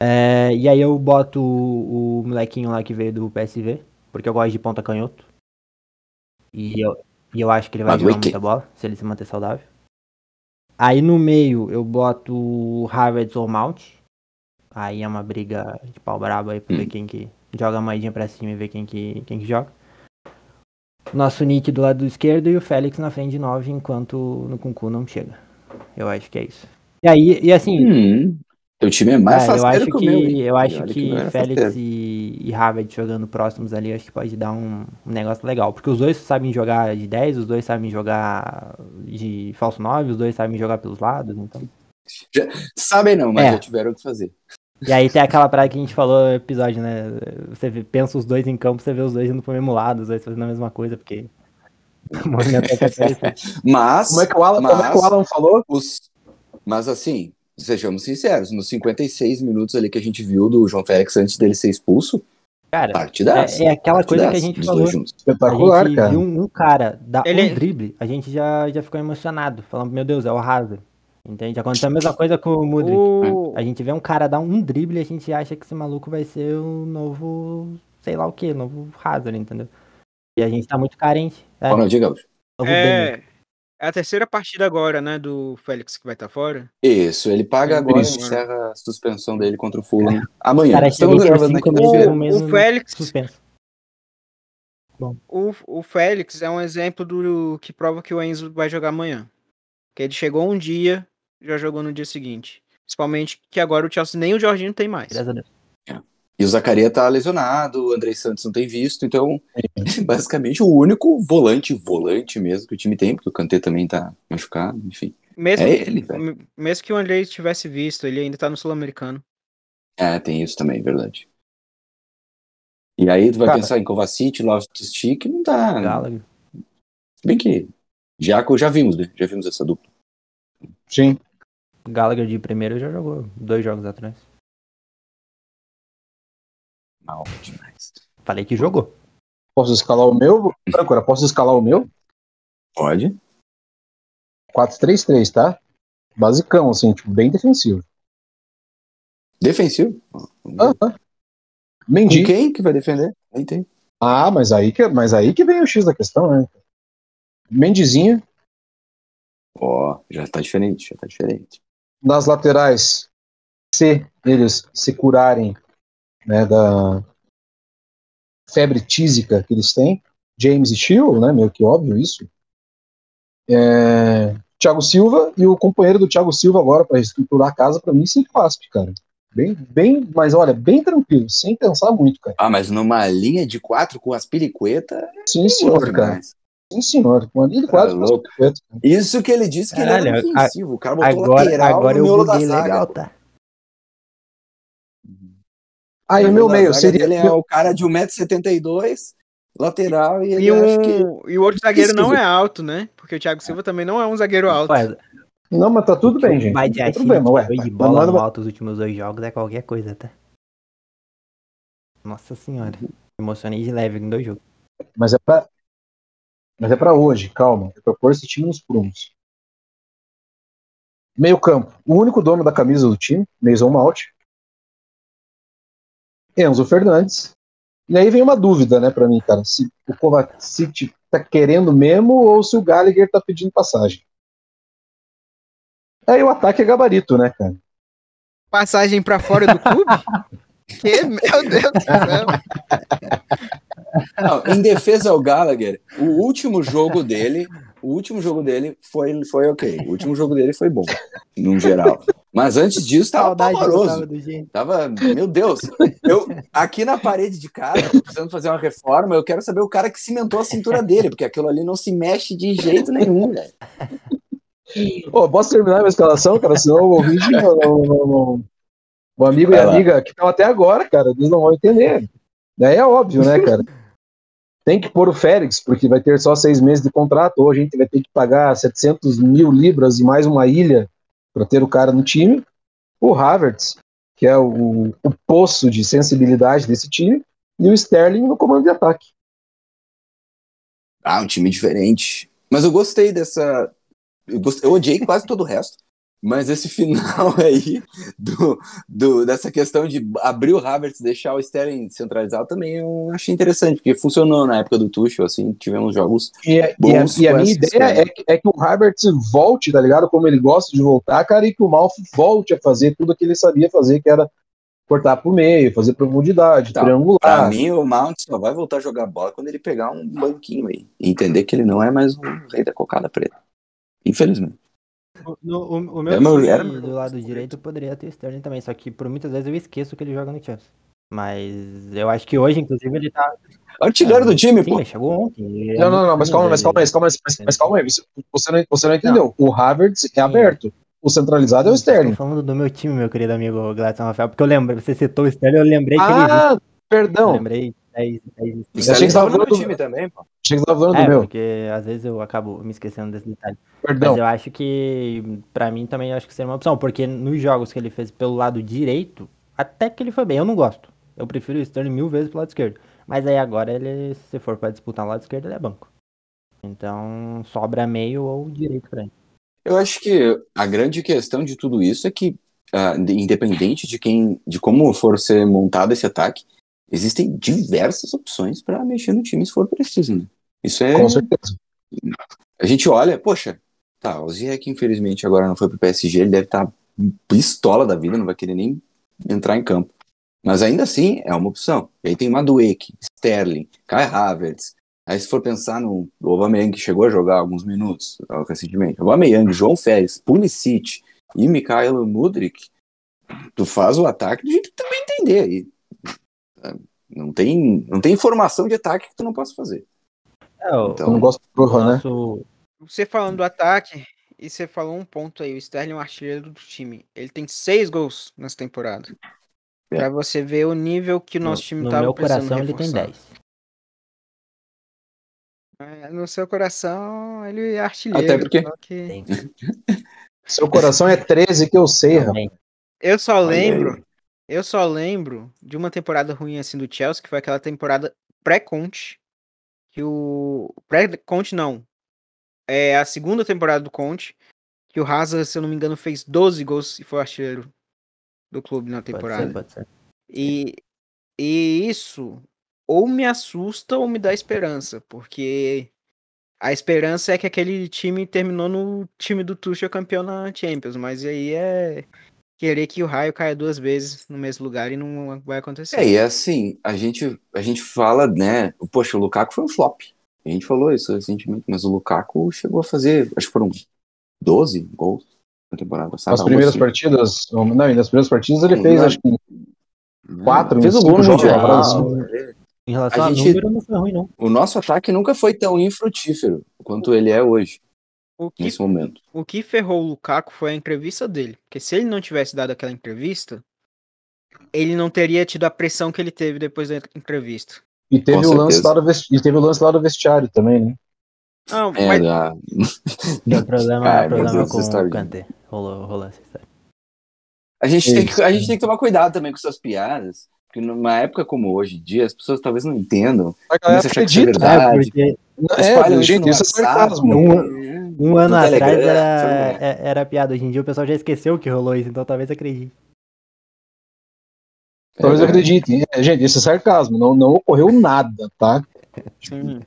[0.00, 3.82] É, e aí eu boto o, o molequinho lá que veio do PSV.
[4.12, 5.24] Porque eu gosto de ponta canhoto.
[6.52, 6.96] E eu,
[7.34, 8.28] e eu acho que ele vai jogar Madueke.
[8.28, 9.66] muita bola, se ele se manter saudável.
[10.78, 13.82] Aí no meio eu boto o Havertz ou Mount.
[14.70, 18.10] Aí é uma briga de pau brabo aí pra ver quem que joga a moedinha
[18.12, 19.72] pra cima e ver quem que, quem que joga.
[21.12, 24.16] Nosso Nick do lado esquerdo e o Félix na frente de 9 enquanto
[24.48, 25.38] no Kunku não chega.
[25.96, 26.66] Eu acho que é isso.
[27.04, 28.38] E aí, e assim, Hum,
[28.84, 30.18] Teu time é mais É, eu faceiro acho que o que, meu.
[30.18, 30.40] hein?
[30.42, 31.78] eu acho que era Félix faceiro.
[31.86, 35.72] e, e Havertz jogando próximos ali, acho que pode dar um, um negócio legal.
[35.72, 40.16] Porque os dois sabem jogar de 10, os dois sabem jogar de falso 9, os
[40.16, 41.62] dois sabem jogar pelos lados, então.
[42.76, 43.52] Sabem não, mas É.
[43.52, 44.30] já tiveram o que fazer.
[44.86, 47.04] E aí tem aquela praia que a gente falou no episódio, né?
[47.48, 50.02] Você vê- pensa os dois em campo, você vê os dois indo pro mesmo lado,
[50.02, 51.26] os dois fazendo a mesma coisa, porque.
[52.12, 53.34] é.
[53.64, 55.64] Mas, Como é que o Alan, como é que o mas- Alan falou?
[55.68, 56.00] os,
[56.66, 61.16] mas assim, sejamos sinceros, nos 56 minutos ali que a gente viu do João Félix
[61.16, 62.22] antes dele ser expulso,
[62.70, 63.62] Cara, partidaço.
[63.62, 64.86] é, é aquela coisa que a gente falou.
[64.86, 65.12] juntos.
[65.12, 66.10] A Espetacular, gente cara.
[66.10, 69.92] viu um, um cara dar Ele- um drible, a gente já, já ficou emocionado, falando,
[69.92, 70.82] meu Deus, é o Hazard.
[71.26, 71.58] Entende?
[71.58, 72.94] Aconteceu a mesma coisa com o Mudrik.
[72.98, 73.54] O...
[73.56, 76.10] A gente vê um cara dar um drible e a gente acha que esse maluco
[76.10, 79.66] vai ser o novo, sei lá o que, novo Hazard, entendeu?
[80.38, 81.42] E a gente tá muito carente.
[81.60, 82.26] É, Fala, diga, Gaúcho.
[82.60, 82.70] novo.
[82.70, 83.22] É,
[83.80, 86.70] é a terceira partida agora, né, do Félix que vai estar fora.
[86.82, 88.18] Isso, ele paga É, agora e isso.
[88.18, 90.74] encerra a suspensão dele contra o Fulham amanhã.
[90.74, 92.10] Cara, Estamos gravando na quinta-feira.
[92.10, 93.42] O no- Félix- Suspenso.
[95.28, 99.28] O, o Félix é um exemplo do que prova que o Enzo vai jogar amanhã.
[99.94, 101.06] Que ele chegou um dia,
[101.42, 102.62] já jogou no dia seguinte.
[102.86, 105.08] Principalmente que agora o Chelsea nem o Jorginho tem mais.
[105.08, 105.46] Graças a Deus.
[106.38, 109.40] E o Zacaria tá lesionado, o Andrei Santos não tem visto, então
[110.04, 114.12] basicamente o único volante, volante mesmo que o time tem, porque o Kanté também tá
[114.28, 115.14] machucado, enfim.
[115.36, 116.38] Mesmo, É ele, velho.
[116.56, 119.22] mesmo que o Andrei tivesse visto, ele ainda tá no Sul-Americano.
[119.96, 121.28] É, tem isso também, verdade.
[122.98, 123.58] E aí tu vai Cara.
[123.60, 125.80] pensar em Kovacic, Loftus-Cheek, não dá.
[125.80, 126.20] Gallagher.
[127.16, 127.68] Se bem que
[128.20, 129.10] Jaco já vimos, né?
[129.16, 129.90] Já vimos essa dupla.
[130.88, 131.18] Sim.
[131.88, 134.14] Gallagher de primeiro já jogou dois jogos atrás.
[137.04, 137.92] Mal demais.
[138.24, 138.94] Falei que jogou.
[139.54, 140.50] Posso escalar o meu?
[140.74, 141.88] Agora, posso escalar o meu?
[142.74, 143.16] Pode.
[144.52, 145.60] 4-3-3, tá?
[146.16, 147.84] Basicão, assim, tipo, bem defensivo.
[149.40, 150.00] Defensivo?
[150.58, 150.98] Ah, ah.
[151.86, 152.24] Com Mendy.
[152.24, 153.14] quem que vai defender?
[153.32, 153.66] Nem tem.
[154.00, 156.46] Ah, mas aí, que, mas aí que vem o X da questão, né?
[157.50, 158.22] Mendizinho.
[159.56, 161.62] Ó, já tá diferente, já tá diferente.
[162.02, 163.08] Nas laterais,
[163.74, 165.54] se eles se curarem
[166.26, 167.02] né, da
[168.50, 170.02] febre tísica que eles têm,
[170.38, 171.32] James e Chill, né?
[171.32, 172.26] Meio que óbvio isso.
[173.48, 177.92] É, Thiago Silva e o companheiro do Thiago Silva agora para reestruturar a casa, para
[177.92, 178.92] mim, sem claspe, cara.
[179.34, 182.36] Bem, bem, mas olha, bem tranquilo, sem pensar muito, cara.
[182.38, 186.20] Ah, mas numa linha de quatro com as piricuetas, Sim, senhor, cara.
[186.72, 187.28] Sim, senhor.
[187.34, 187.98] Uma linha de quatro.
[187.98, 188.28] Tá louco.
[188.82, 190.74] Isso que ele disse que ele Caralho, era ofensivo.
[190.74, 192.62] O cara botou Agora, lateral agora no eu miolo da buguei zaga.
[192.62, 193.10] legal, tá?
[196.08, 197.00] Aí o meu meio seria.
[197.00, 199.14] dele é o cara de 1,72m,
[199.58, 201.04] lateral, e ele E, acha que.
[201.04, 202.88] o, e o outro zagueiro não é alto, né?
[202.96, 204.70] Porque o Thiago Silva também não é um zagueiro alto.
[204.72, 204.96] Ué,
[205.50, 206.52] Não, mas tá tudo bem, gente.
[206.52, 207.46] Não tem Badiachile problema, ué.
[207.46, 210.10] de Mas bola é- alto os últimos dois jogos é qualquer coisa, tá?
[212.02, 212.78] Nossa senhora.
[213.18, 214.42] Emocionei de leve em dois jogos.
[214.96, 215.48] Mas é pra.
[216.60, 217.72] Mas é pra hoje, calma.
[217.76, 219.12] É pra pôr esse time nos prumos.
[221.16, 221.72] Meio campo.
[221.86, 224.00] O único dono da camisa do time, Mason Mount.
[226.36, 227.34] Enzo Fernandes.
[227.88, 229.44] E aí vem uma dúvida, né, pra mim, cara.
[229.44, 234.02] Se o Kovacic tá querendo mesmo ou se o Gallagher tá pedindo passagem.
[236.06, 237.54] Aí o ataque é gabarito, né, cara?
[238.50, 239.90] Passagem pra fora do clube?
[240.66, 242.26] que, meu Deus do céu.
[244.18, 247.46] Não, em defesa ao Gallagher, o último jogo dele,
[247.84, 249.78] o último jogo dele foi, foi ok.
[249.86, 250.84] O último jogo dele foi bom,
[251.36, 252.02] no geral.
[252.32, 254.06] Mas antes disso, tava pavoroso.
[254.06, 254.48] do gente.
[254.50, 255.60] Tava, meu Deus,
[256.02, 259.88] eu aqui na parede de casa, precisando fazer uma reforma, eu quero saber o cara
[259.90, 263.52] que cimentou a cintura dele, porque aquilo ali não se mexe de jeito nenhum, velho.
[265.12, 266.56] Ô, posso terminar a minha escalação, cara?
[266.56, 268.44] Senão o ouvinte não, não, não, não-
[269.16, 269.72] O amigo Vai e lá.
[269.74, 272.08] amiga que estão até agora, cara, eles não vão entender.
[272.58, 273.62] Daí é óbvio, né, cara?
[274.64, 277.54] Tem que pôr o Félix, porque vai ter só seis meses de contrato, ou a
[277.54, 280.88] gente vai ter que pagar 700 mil libras e mais uma ilha
[281.34, 282.42] para ter o cara no time.
[282.98, 283.76] O Havertz,
[284.16, 287.22] que é o, o poço de sensibilidade desse time,
[287.58, 289.08] e o Sterling no comando de ataque.
[291.02, 292.30] Ah, um time diferente.
[292.50, 293.70] Mas eu gostei dessa.
[294.26, 295.76] Eu, gostei, eu odiei quase todo o resto.
[296.26, 297.82] Mas esse final aí
[298.18, 298.58] do,
[298.88, 303.34] do- dessa questão de abrir o Havertz e deixar o Sterling centralizado também eu achei
[303.34, 307.18] interessante, porque funcionou na época do Tuchel, assim, tivemos jogos E, é- e a, Bons
[307.18, 310.08] e a com minha essa ideia é que, é que o Havertz volte, tá ligado?
[310.08, 313.16] Como ele gosta de voltar, cara, e que o Malfi volte a fazer tudo o
[313.16, 314.26] que ele sabia fazer, que era
[314.88, 316.82] cortar pro meio, fazer profundidade, Tá.
[316.82, 317.18] triangular.
[317.20, 320.68] Pra mim, o Mount só vai voltar a jogar bola quando ele pegar um banquinho
[320.68, 320.86] aí.
[320.98, 322.20] E entender que ele não é mais o
[322.50, 323.36] rei da cocada preta.
[324.06, 324.54] Infelizmente.
[325.42, 328.60] No, o, o meu Era meu- time era do lado direito poderia ter Sterling também,
[328.60, 330.66] só que por muitas vezes eu esqueço que ele joga no Chelsea.
[331.12, 333.32] Mas eu acho que hoje, inclusive, ele tá.
[333.80, 334.84] Artilheiro do time, Sim, pô.
[334.84, 335.70] chegou ontem.
[335.70, 337.84] é Não, não, não, mas calma, mas calma aí, calma aí, mas, mas calma aí,
[338.32, 339.34] você, não, você não entendeu.
[339.38, 340.72] O Havertz é aberto.
[341.02, 342.10] O centralizado é o Sterling.
[342.10, 345.26] Tô falando do meu time, meu querido amigo Gladson Rafael, porque eu lembro, você citou
[345.26, 346.22] o Sterling, eu lembrei que ele.
[346.22, 347.32] Ah, Eu perdão.
[347.32, 350.20] lembrei 10, 10 O achei que Sterling você tava tava no falando- time também, pô.
[350.44, 351.20] Achei que você tava falando É, do meu.
[351.20, 353.56] porque às vezes eu acabo me esquecendo desse detalhe.
[353.82, 354.10] Perdão.
[354.12, 357.40] Mas eu acho que, pra mim também, eu acho que seria uma opção, porque nos
[357.40, 360.38] jogos que ele fez pelo lado direito, até que ele foi bem.
[360.38, 360.92] Eu não gosto.
[361.16, 362.80] Eu prefiro o Sterling mil vezes pro lado esquerdo.
[363.06, 365.88] Mas aí agora ele, se for pra disputar o lado esquerdo, ele é banco.
[366.62, 369.12] Então sobra meio ou direito pra ele.
[369.64, 372.36] Eu acho que a grande questão de tudo isso é que,
[373.04, 376.44] de- independente de quem, de como for ser montado esse ataque,
[376.90, 380.26] existem diversas opções para mexer no time se for preciso, né?
[380.62, 380.94] Isso é.
[380.94, 381.56] Com certeza.
[382.60, 383.60] A gente olha, poxa,
[384.00, 386.72] tá, o Ziyech infelizmente agora não foi pro PSG, ele deve estar
[387.28, 388.80] pistola da vida, não vai querer nem
[389.28, 389.92] entrar em campo.
[390.44, 391.88] Mas ainda assim é uma opção.
[392.02, 394.74] E aí tem Madueke, Sterling, Kai Havertz.
[395.06, 398.18] Aí se for pensar no Aubameyang que chegou a jogar alguns minutos
[398.48, 401.02] recentemente, Aubameyang, João Félix, Pulisic
[401.36, 402.68] e Mikhailo Mudrik,
[403.54, 405.50] tu faz o ataque do jeito que tu entender.
[405.50, 405.68] E,
[407.08, 409.86] não tem, não tem informação de ataque que tu não possa fazer.
[410.60, 412.02] É, o, Então, Eu não gosto de porra, né?
[412.80, 414.06] Você falando do ataque,
[414.38, 417.06] e você falou um ponto aí, o Sterling é um artilheiro do time.
[417.14, 419.08] Ele tem seis gols nessa temporada.
[419.90, 419.96] É.
[419.96, 422.86] Pra você ver o nível que o nosso time no tava meu coração ele tem
[422.86, 423.06] reforçar.
[423.06, 423.44] 10.
[425.78, 428.24] É, no seu coração, ele é artilheiro.
[428.24, 429.24] Até porque- que-.
[430.46, 432.48] Seu coração é 13 que eu sei, rapaz.
[433.00, 434.03] Eu só lembro,
[434.48, 439.20] eu só lembro de uma temporada ruim assim do Chelsea, que foi aquela temporada pré-Conte,
[439.90, 441.86] que o pré-Conte não,
[442.68, 444.36] é a segunda temporada do Conte,
[444.88, 447.72] que o Hazard, se eu não me engano, fez 12 gols e foi artilheiro
[448.50, 449.46] do clube na Pode temporada.
[449.46, 449.88] ser, pode ser.
[450.28, 450.74] E,
[451.38, 452.42] e isso
[452.86, 455.90] ou me assusta ou me dá esperança, porque
[456.60, 461.24] a esperança é que aquele time terminou no time do Tuchel campeão na Champions, mas
[461.24, 462.04] aí é
[462.64, 465.96] querer que o raio caia duas vezes no mesmo lugar e não vai acontecer.
[465.96, 468.72] É, e é assim, a gente, a gente fala, né?
[468.90, 470.00] Poxa, o Lukaku foi um flop.
[470.46, 473.70] A gente falou isso recentemente, mas o Lukaku chegou a fazer, acho que foram
[474.42, 475.24] 12 gols
[475.70, 476.32] na temporada passada.
[476.32, 476.78] Nas algo primeiras assim.
[476.78, 479.06] partidas, não, e nas primeiras partidas ele fez, não.
[479.06, 479.36] acho que
[480.42, 481.72] quatro, Fez o gol no Mundial.
[481.80, 481.98] assim.
[482.86, 484.28] Em relação A a, gente- número, não foi ruim, não.
[484.38, 487.80] O nosso ataque nunca foi tão infrutífero quanto ele é hoje,
[488.46, 489.20] O que, nesse momento.
[489.32, 492.70] o que ferrou o Lukaku foi a entrevista dele, porque se ele não tivesse dado
[492.70, 493.62] aquela entrevista,
[494.72, 497.76] ele não teria tido a pressão que ele teve depois da entrevista.
[498.10, 500.48] E teve, Com o lance lá do vesti- e teve o lance lá do vestiário
[500.48, 500.94] também, né?
[501.70, 502.54] Não, É, mas da-
[503.46, 505.46] Deu problema, Ai, problema com o Kanté.
[505.68, 506.68] Rolou, rolou essa história.
[507.82, 510.80] A gente, tem que, a gente tem que tomar cuidado também com essas piadas, porque
[510.80, 513.54] numa época como hoje em dia, as pessoas talvez não entendam.
[513.70, 514.58] A Começa a achar que isso é acredita.
[514.58, 514.98] verdade.
[514.98, 515.36] É, porque
[515.80, 517.32] espalham É, gente, isso é sarcasmo.
[517.36, 520.52] Um- um ano no atrás Telegram, era, é- era piada.
[520.54, 522.92] Hoje em dia o pessoal já esqueceu que rolou isso, então talvez acredite.
[525.16, 526.02] Talvez É, acreditem.
[526.10, 527.16] É, gente, isso é sarcasmo.
[527.16, 528.82] Não, não ocorreu nada, tá?
[529.40, 529.80] Sim.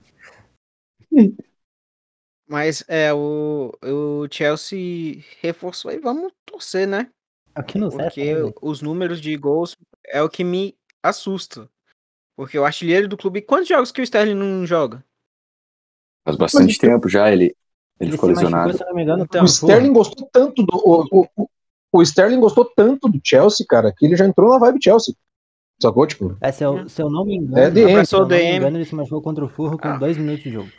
[2.47, 7.09] Mas é, o, o Chelsea reforçou e vamos torcer, né?
[7.59, 8.03] É serve.
[8.03, 11.69] Porque né, os números de gols é o que me assusta.
[12.35, 13.41] Porque o artilheiro do clube.
[13.41, 15.03] Quantos jogos que o Sterling não joga?
[16.25, 17.55] Faz bastante tempo já, ele, ele,
[17.99, 18.77] Ele ficou se machucou, lesionado.
[18.77, 19.45] se eu não me engano, Então, O.
[19.47, 20.75] Sterling gostou tanto do.
[20.77, 21.49] O, o,
[21.93, 25.15] o- Sterling gostou tanto do Chelsea, cara, que ele já entrou na vibe Chelsea.
[25.81, 26.05] Sacou?
[26.05, 28.05] Tipo, É, se, eu, se eu não me engano, É DM.
[28.05, 29.97] se eu não me engano, ele se machucou contra o Fulham com Ah.
[29.97, 30.69] dois minutos de jogo.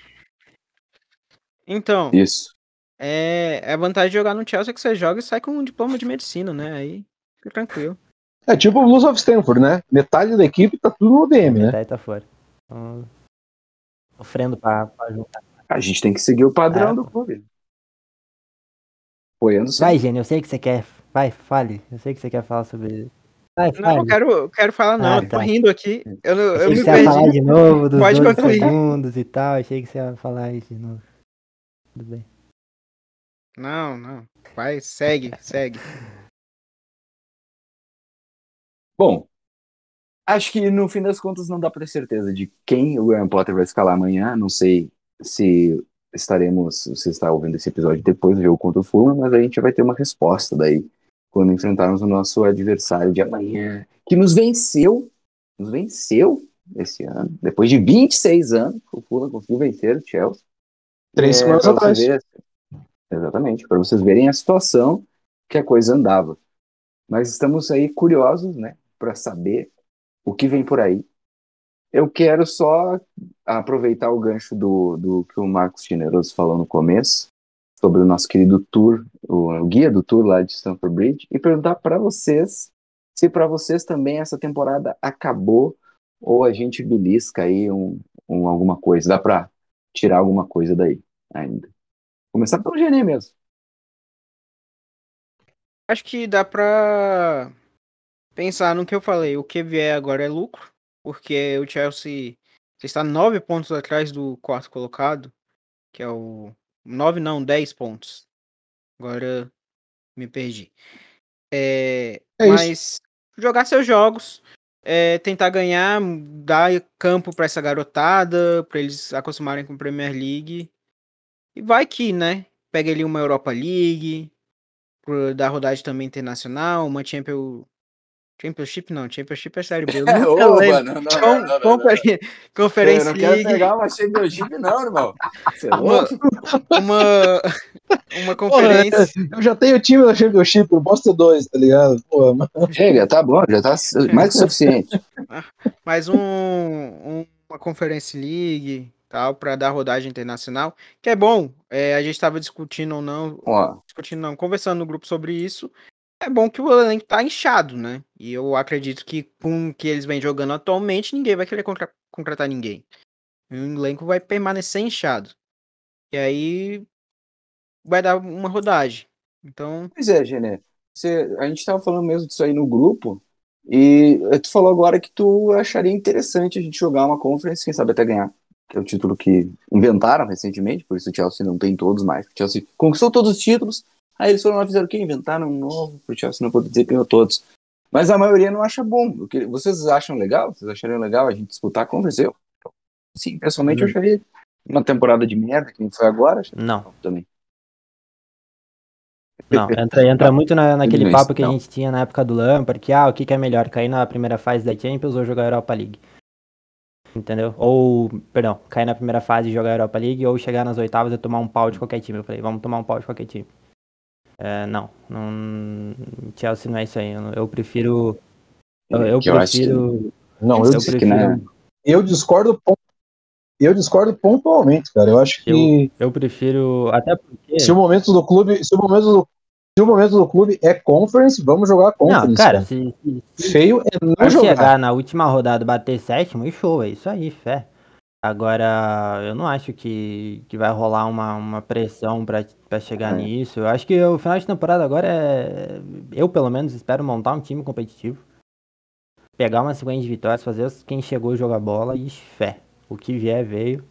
[1.67, 2.55] Então, Isso.
[2.99, 5.65] É, é a vantagem de jogar no Chelsea que você joga e sai com um
[5.65, 6.73] diploma de medicina, né?
[6.73, 7.05] Aí
[7.37, 7.97] fica tranquilo.
[8.47, 9.83] é tipo o Blues of Stanford, né?
[9.91, 11.67] Metade da equipe tá tudo no DM, né?
[11.67, 12.25] Metade tá fora.
[12.65, 13.05] Então,
[14.17, 15.43] sofrendo pra, pra juntar.
[15.69, 16.95] A gente tem que seguir o padrão É.
[16.95, 17.45] do clube.
[19.41, 19.71] Apoiando.
[19.79, 20.85] Vai, Gênio, eu sei que você quer.
[21.13, 21.81] Vai, fale.
[21.93, 23.11] Eu sei que você quer falar sobre.
[23.57, 23.99] Vai, Não, fale.
[24.01, 25.07] eu quero, quero falar, não.
[25.07, 25.43] Ah, eu tô tá.
[25.43, 26.03] rindo aqui.
[26.25, 27.41] Eu, não- eu Achei me que você ia falar perdi.
[27.41, 28.59] de novo dos Pode 12 concluir.
[28.61, 29.55] segundos e tal.
[29.57, 31.03] Achei que você ia falar isso de novo.
[31.93, 32.25] Tudo bem.
[33.59, 34.29] Não, não.
[34.55, 35.79] Vai, segue, segue.
[38.97, 39.27] Bom,
[40.27, 43.29] acho que no fim das contas não dá pra ter certeza de quem o Graham
[43.29, 44.37] Potter vai escalar amanhã.
[44.37, 44.91] Não sei
[45.23, 45.85] se
[46.15, 49.41] estaremos, se você está ouvindo esse episódio depois do jogo contra o Fulham, mas a
[49.41, 50.85] gente vai ter uma resposta daí
[51.31, 55.11] quando enfrentarmos o nosso adversário de amanhã, que nos venceu,
[55.59, 56.43] nos venceu
[56.77, 60.43] esse ano, depois de 26 anos, o Fulham conseguiu vencer o Chelsea.
[61.15, 61.99] Três É, semanas atrás.
[61.99, 62.23] ver,
[63.11, 65.05] Exatamente, para vocês verem a situação
[65.49, 66.37] que a coisa andava.
[67.09, 69.71] Mas estamos aí curiosos, né, para saber
[70.25, 71.05] o que vem por aí.
[71.91, 73.01] Eu quero só
[73.47, 77.29] aproveitar o gancho do, do que o Marcos Generoso falou no começo,
[77.81, 81.77] sobre o nosso querido tour, o, guia do tour lá de Stamford Bridge, e perguntar
[81.77, 82.71] para vocês
[83.15, 85.77] se para vocês também essa temporada acabou
[86.21, 87.99] ou a gente belisca aí um,
[88.29, 89.09] um alguma coisa.
[89.09, 89.51] Dá para
[89.93, 91.01] tirar alguma coisa daí
[91.33, 91.69] ainda.
[92.39, 93.35] Começar pelo Genê mesmo.
[95.89, 97.53] Acho que dá pra
[98.33, 99.37] pensar no que eu falei.
[99.37, 100.73] O que vier agora é lucro,
[101.03, 102.37] porque o Chelsea
[102.81, 105.33] está nove pontos atrás do quarto colocado,
[105.93, 106.55] que é o.
[106.85, 108.29] Nove não, dez pontos.
[109.01, 109.51] Agora
[110.17, 110.73] me perdi.
[111.53, 113.01] É, É mas
[113.37, 114.41] jogar seus jogos,
[114.85, 116.01] é, tentar ganhar,
[116.45, 116.71] dar
[117.01, 120.71] campo para essa garotada, para eles acostumarem com a Premier League.
[121.59, 122.47] E vai que, né?
[122.71, 124.31] Pega ali uma Europa League,
[125.05, 127.65] pro, da rodagem também internacional, uma Champion,
[128.41, 129.99] Championship não, Championship é Série B.
[129.99, 130.75] Eu nunca Ô, lembro.
[130.85, 131.59] mano, não, não, não,
[132.15, 132.21] Eu
[132.55, 135.15] Conferência não quero League, pegar uma Championship, não, irmão.
[135.53, 136.15] Você é uma, louco?
[136.71, 137.43] uma,
[138.23, 139.09] uma conferência.
[139.33, 142.01] Eu já tenho time da Championship, eu posso ter dois, tá ligado?
[142.09, 143.75] Pô, mas- Chega, tá bom, já tá
[144.13, 145.01] mais que suficiente.
[145.85, 151.53] mais um, um- uma Conference League, tal, para dar rodagem internacional, que é bom.
[151.71, 153.41] É, a gente estava discutindo ou não,
[153.87, 155.71] discutindo não, conversando no grupo sobre isso.
[156.21, 158.03] É bom que o elenco tá inchado, né?
[158.19, 161.93] E eu acredito que com o que eles vêm jogando atualmente, ninguém vai querer contra-
[162.11, 162.85] contratar ninguém.
[163.51, 165.31] O elenco vai permanecer inchado.
[166.13, 166.87] E aí
[167.85, 169.07] vai dar uma rodagem.
[169.45, 170.61] Então, Pois é, Gené.
[170.93, 173.23] Você, a gente tava falando mesmo disso aí no grupo,
[173.71, 177.93] e tu falou agora que tu acharia interessante a gente jogar uma conference, quem sabe
[177.93, 178.33] até ganhar,
[178.69, 182.27] que é o título que inventaram recentemente, por isso o Chelsea não tem todos mais.
[182.27, 183.85] O Chelsea conquistou todos os títulos,
[184.19, 184.99] aí eles foram lá e fizeram o quê?
[184.99, 187.43] Inventaram um novo, pro Chelsea não poder desempenhou todos.
[187.91, 189.09] Mas a maioria não acha bom.
[189.21, 190.53] O que- Vocês acham legal?
[190.53, 192.23] Vocês achariam legal a gente disputar a conference?
[192.23, 192.35] Eu,
[193.17, 193.91] sim, pessoalmente eu Hum.
[193.91, 194.21] acharia
[194.69, 197.27] uma temporada de merda, que nem foi agora, Não, também.
[199.51, 199.71] não.
[199.71, 201.53] Entra, entra muito na, naquele Não, papo que a não.
[201.53, 204.05] gente tinha na época do Lampard, que ah, o que, que é melhor, cair na
[204.07, 205.99] primeira fase da Champions ou jogar a Europa League?
[207.17, 207.55] Entendeu?
[207.59, 211.13] Ou, perdão, cair na primeira fase e jogar a Europa League ou chegar nas oitavas
[211.13, 212.19] e tomar um pau de qualquer time.
[212.19, 213.47] Eu falei, vamos tomar um pau de qualquer time.
[214.39, 215.95] É, não, não.
[216.37, 217.11] Chelsea não é isso aí.
[217.13, 218.17] Eu, eu prefiro.
[218.89, 220.13] Eu, eu Que eu acho que- prefiro.
[220.41, 221.17] Não, eu, eu Disse que, prefiro.
[221.17, 221.41] né,
[221.85, 222.61] eu discordo
[223.61, 225.11] eu discordo pontualmente, cara.
[225.11, 226.89] Eu acho que Eu prefiro.
[226.93, 227.59] Até porque.
[227.59, 229.29] se o momento do clube, se o momento do,
[229.79, 232.27] se o momento do clube é conference, vamos jogar conference.
[232.27, 232.65] Não, cara, cara.
[232.65, 232.93] se,
[233.37, 234.49] se, Feio é não Vai jogar.
[234.49, 237.69] chegar na última rodada bater sétimo e show, é isso aí, fé.
[238.21, 243.23] Agora, eu não acho que, que vai rolar uma, uma pressão pra, pra chegar É.
[243.23, 243.61] nisso.
[243.61, 245.81] Eu acho que o final de temporada agora é.
[246.11, 248.19] Eu, pelo menos, espero montar um time competitivo.
[249.37, 252.59] Pegar uma sequência de vitórias, fazer os- quem chegou jogar bola e fé.
[252.89, 253.85] O que vier, veio.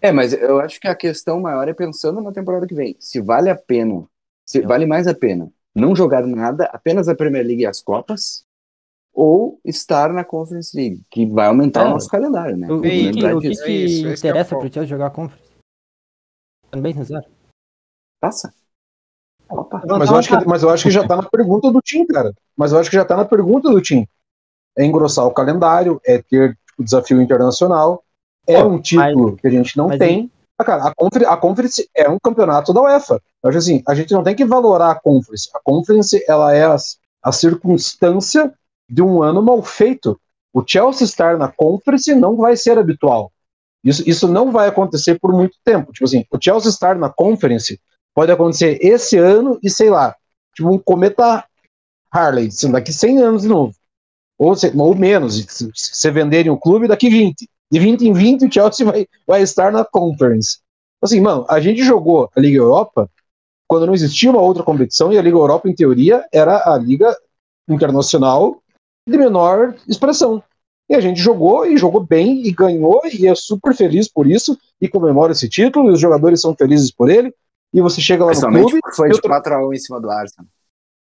[0.00, 2.96] É, mas eu acho que a questão maior é pensando na temporada que vem.
[2.98, 4.04] Se vale a pena,
[4.52, 8.44] se vale mais a pena não jogar nada, apenas a Premier League e as Copas,
[9.14, 11.86] ou estar na Conference League, que vai aumentar É.
[11.86, 12.70] o nosso calendário, né?
[12.70, 13.64] O, o que, o que, É isso,
[14.08, 14.60] esse que é o interessa ponto.
[14.60, 15.50] pro Chelsea jogar conference?
[16.70, 17.24] Sendo bem sincero.
[18.20, 18.52] Passa.
[19.48, 19.82] Opa.
[19.86, 22.32] Mas eu, acho que, mas eu acho que já tá na pergunta do Tim, cara.
[22.56, 24.06] Mas eu acho que já tá na pergunta do Tim.
[24.76, 28.02] É engrossar o calendário, é ter tipo, desafio internacional,
[28.46, 30.30] é Pô, um título que a gente não mas tem.
[30.62, 33.20] Ah, cara, a, confer a Conference é um campeonato da UEFA.
[33.42, 35.50] Eu acho assim, a gente não tem que valorar a Conference.
[35.52, 36.76] A Conference, ela é a,
[37.22, 38.52] a circunstância
[38.88, 40.18] de um ano mal feito.
[40.52, 43.32] O Chelsea estar na Conference não vai ser habitual.
[43.82, 45.92] Isso, isso não vai acontecer por muito tempo.
[45.92, 47.80] Tipo assim, o Chelsea estar na Conference
[48.14, 50.14] pode acontecer esse ano e sei lá,
[50.54, 51.44] tipo um cometa
[52.12, 53.74] Harley, assim, daqui 100 anos de novo.
[54.38, 57.48] Ou, ou menos, se se venderem o clube, daqui 20.
[57.72, 60.58] De 20 em 20, o Chelsea vai, vai estar na Conference.
[61.00, 63.08] Assim, mano, a gente jogou a Liga Europa
[63.66, 67.16] quando não existia uma outra competição e a Liga Europa, em teoria, era a Liga
[67.66, 68.62] Internacional
[69.08, 70.42] de menor expressão.
[70.90, 74.58] E a gente jogou e jogou bem e ganhou e é super feliz por isso
[74.78, 77.34] e comemora esse título e os jogadores são felizes por ele.
[77.72, 80.46] E você chega lá no clube foi de o tro- 4x1 em cima do Arsenal.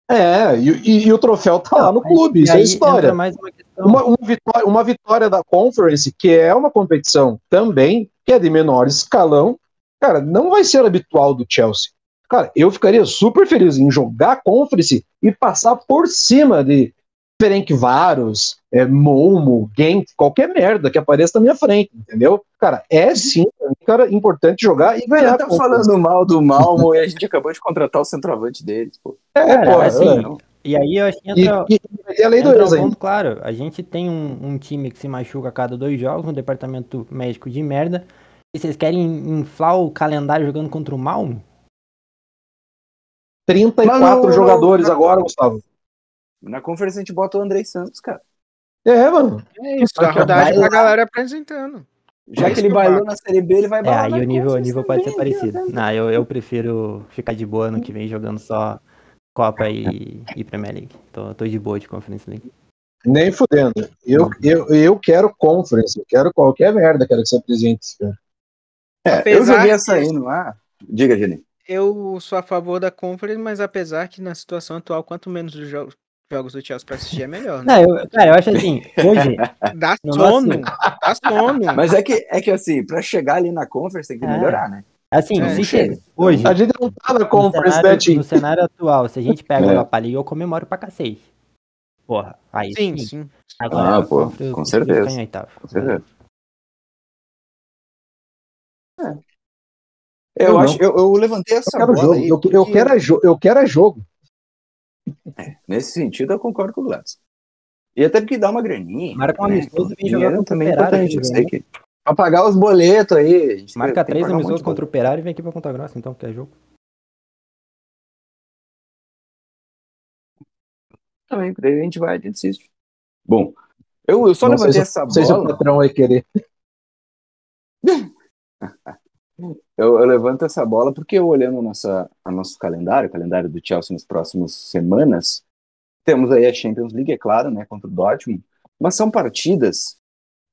[0.09, 3.13] É, e, e- o troféu tá lá no clube, isso é história.
[3.13, 3.85] mais uma questão.
[3.85, 8.49] Uma, uma vitória, uma vitória da Conference, que é uma competição também, que é de
[8.49, 9.57] menor escalão,
[9.99, 11.89] cara, não vai ser habitual do Chelsea.
[12.29, 16.93] Cara, eu ficaria super feliz em jogar a Conference e passar por cima de,
[17.41, 22.43] Ferencváros, é, Momo, Gent, qualquer merda que apareça na minha frente, entendeu?
[22.59, 23.45] Cara, é sim,
[23.85, 25.37] cara, importante jogar e ganhar.
[25.37, 29.17] tá falando mal do Malmo e a gente acabou de contratar o centroavante deles, pô.
[29.35, 30.37] É, Cara, pô, assim, é.
[30.63, 31.79] E aí eu acho que E, entra, e,
[32.19, 32.87] e a lei do entra ex um ainda.
[32.87, 33.39] ponto claro.
[33.43, 37.05] A gente tem um, um time que se machuca a cada dois jogos, um departamento
[37.11, 38.07] médico de merda.
[38.55, 39.03] E vocês querem
[39.39, 41.43] inflar o calendário jogando contra o Malmo?
[43.47, 45.61] 34 Mas não- jogadores não- agora, Gustavo.
[46.45, 48.21] Na conferência a gente bota o Andrei Santos, cara.
[48.85, 49.43] É, mano.
[49.59, 51.85] É isso, Só a que rodagem pra galera apresentando.
[52.27, 54.19] Já É que ele bailou na Série B, ele vai É, bailar aí na o
[54.21, 55.69] nível, o Conference nível pode ser parecido.
[55.69, 58.79] Não, eu, eu prefiro ficar de boa ano que vem jogando só
[59.33, 60.95] Copa e, e Premier League.
[61.11, 62.51] Tô, tô de boa de Conference League.
[63.05, 63.73] Nem fudendo.
[64.03, 68.17] Eu, eu, eu quero conference, eu quero qualquer merda, quero que você apresente, cara.
[69.05, 70.57] É, eu joguei essa aí no ar.
[70.81, 71.43] Diga, Geni.
[71.67, 75.67] Eu sou a favor da Conference, mas apesar que na situação atual, quanto menos os
[75.67, 75.95] jogos,
[76.31, 77.75] jogos do Chelsea pra assistir é melhor, né?
[77.83, 79.35] Não, eu, cara, eu acho assim, hoje,
[79.77, 81.75] Dá No sono, dá sono.
[81.75, 84.27] Mas é que, é que assim, pra chegar ali na Conference tem que É.
[84.29, 84.83] melhorar, né?
[85.11, 85.95] assim, É, se chega.
[85.95, 89.43] che- hoje, A gente não tá na conference, né, no cenário atual, se a gente
[89.43, 89.69] pega É.
[89.71, 91.21] Europa League, eu comemoro pra cacete.
[92.07, 93.05] Porra, aí Sim, sim.
[93.05, 93.29] sim.
[93.59, 95.03] Agora, Ah, pô, eu com certeza.
[95.61, 96.03] Com certeza.
[100.37, 100.59] Eu Eu, não.
[100.61, 102.13] acho, eu, eu levantei essa Eu quero bola jogo.
[102.15, 104.05] aí Eu, eu, porque, quero é eu quero é jogo.
[105.67, 107.19] Nesse sentido, eu concordo com o Gladys.
[107.95, 109.15] E até porque dá uma graninha.
[109.15, 109.53] Marca um né?
[109.55, 111.33] amistoso e vem jogar contra o também é Operário importante.
[111.35, 111.49] aqui, né?
[111.49, 111.65] que...
[112.03, 113.51] Pra pagar os boletos aí.
[113.53, 115.71] a gente Marca três um amistosos de contra o Operário e vem aqui pra Ponta
[115.71, 116.51] Grossa, então, que é jogo.
[121.27, 122.69] Também, porque daí a gente vai e assiste.
[123.27, 123.51] Bom,
[124.07, 125.49] eu, eu só Não levantei se- essa Não sei se o bola.
[125.49, 126.23] patrão vai querer.
[129.77, 133.59] Eu, eu levanto essa bola porque eu olhando nossa, a nosso calendário, o calendário do
[133.63, 135.43] Chelsea nas próximas semanas,
[136.05, 138.43] temos aí a Champions League, é claro, né, contra o Dortmund,
[138.79, 139.97] mas são partidas,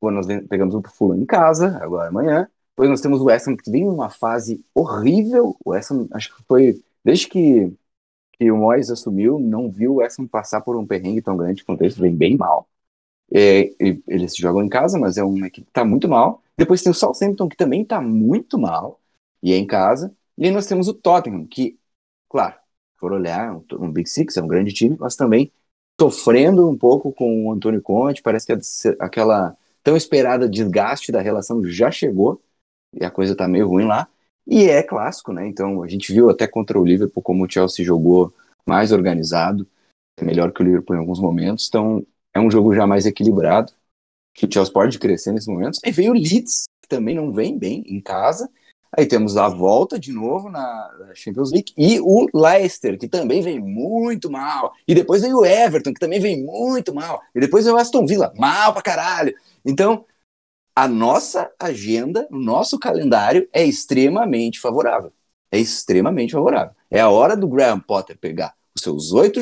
[0.01, 3.57] pô, nós pegamos o Fulham em casa, agora amanhã, depois nós temos o West Ham
[3.57, 7.73] que vem numa fase horrível, o West Ham, acho que foi, desde que,
[8.35, 11.64] que o Moyes assumiu, não viu o West Ham passar por um perrengue tão grande
[11.64, 12.68] quanto esse, vem bem mal.
[13.35, 13.73] É,
[14.09, 16.43] eles jogam em casa, mas é uma equipe que tá muito mal.
[16.57, 19.01] Depois tem o Southampton, que também tá muito mal,
[19.43, 20.14] e é em casa.
[20.38, 21.78] E aí nós temos o Tottenham, que,
[22.28, 22.55] claro,
[22.97, 25.51] for olhar, um, um Big Six, é um grande time, mas também
[26.01, 28.53] sofrendo um pouco com o Antônio Conte, parece que
[28.99, 32.40] aquela tão esperada desgaste da relação já chegou,
[32.95, 34.09] e a coisa tá meio ruim lá.
[34.47, 35.47] E é clássico, né?
[35.47, 38.32] Então a gente viu até contra o Liverpool como o Chelsea jogou
[38.66, 39.66] mais organizado,
[40.16, 43.72] é melhor que o Liverpool em alguns momentos, então é um jogo já mais equilibrado,
[44.34, 45.80] que o Chelsea pode crescer nesses momentos.
[45.84, 48.51] Aí vem o Leeds, que também não vem bem em casa.
[48.95, 53.59] Aí temos a volta de novo na Champions League e o Leicester, que também vem
[53.59, 54.72] muito mal.
[54.86, 57.20] E depois vem o Everton, que também vem muito mal.
[57.34, 59.34] E depois vem o Aston Villa, mal pra caralho.
[59.64, 60.05] Então,
[60.76, 65.11] a nossa agenda, o nosso calendário é extremamente favorável.
[65.51, 66.74] É extremamente favorável.
[66.90, 69.40] É a hora do Graham Potter pegar os seus oito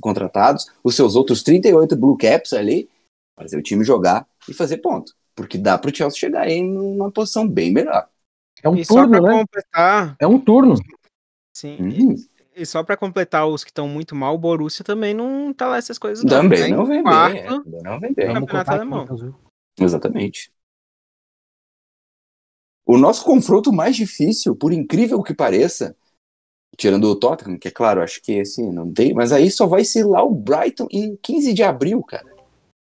[0.00, 2.88] contratados, os seus outros 38 blue caps ali,
[3.36, 5.12] fazer o time jogar e fazer ponto.
[5.34, 8.08] Porque dá pro Chelsea chegar aí numa posição bem melhor.
[8.66, 9.32] É um E só pra turno, né?
[9.38, 10.74] completar, É um turno.
[11.56, 12.14] sim, Hum,
[12.54, 15.76] e só pra completar os que estão muito mal, o Borussia também não tá lá
[15.76, 16.30] essas coisas não.
[16.30, 17.42] também Tá em não vem quarto, bem.
[17.42, 18.34] é, também não vem bem.
[18.34, 19.04] Campeonato alemão.
[19.04, 19.34] então,
[19.78, 20.50] Exatamente.
[22.84, 25.96] O nosso confronto mais difícil, por incrível que pareça,
[26.76, 29.84] tirando o Tottenham, que é claro, acho que esse não tem, mas aí só vai
[29.84, 32.34] ser lá o Brighton em 15 de abril, cara.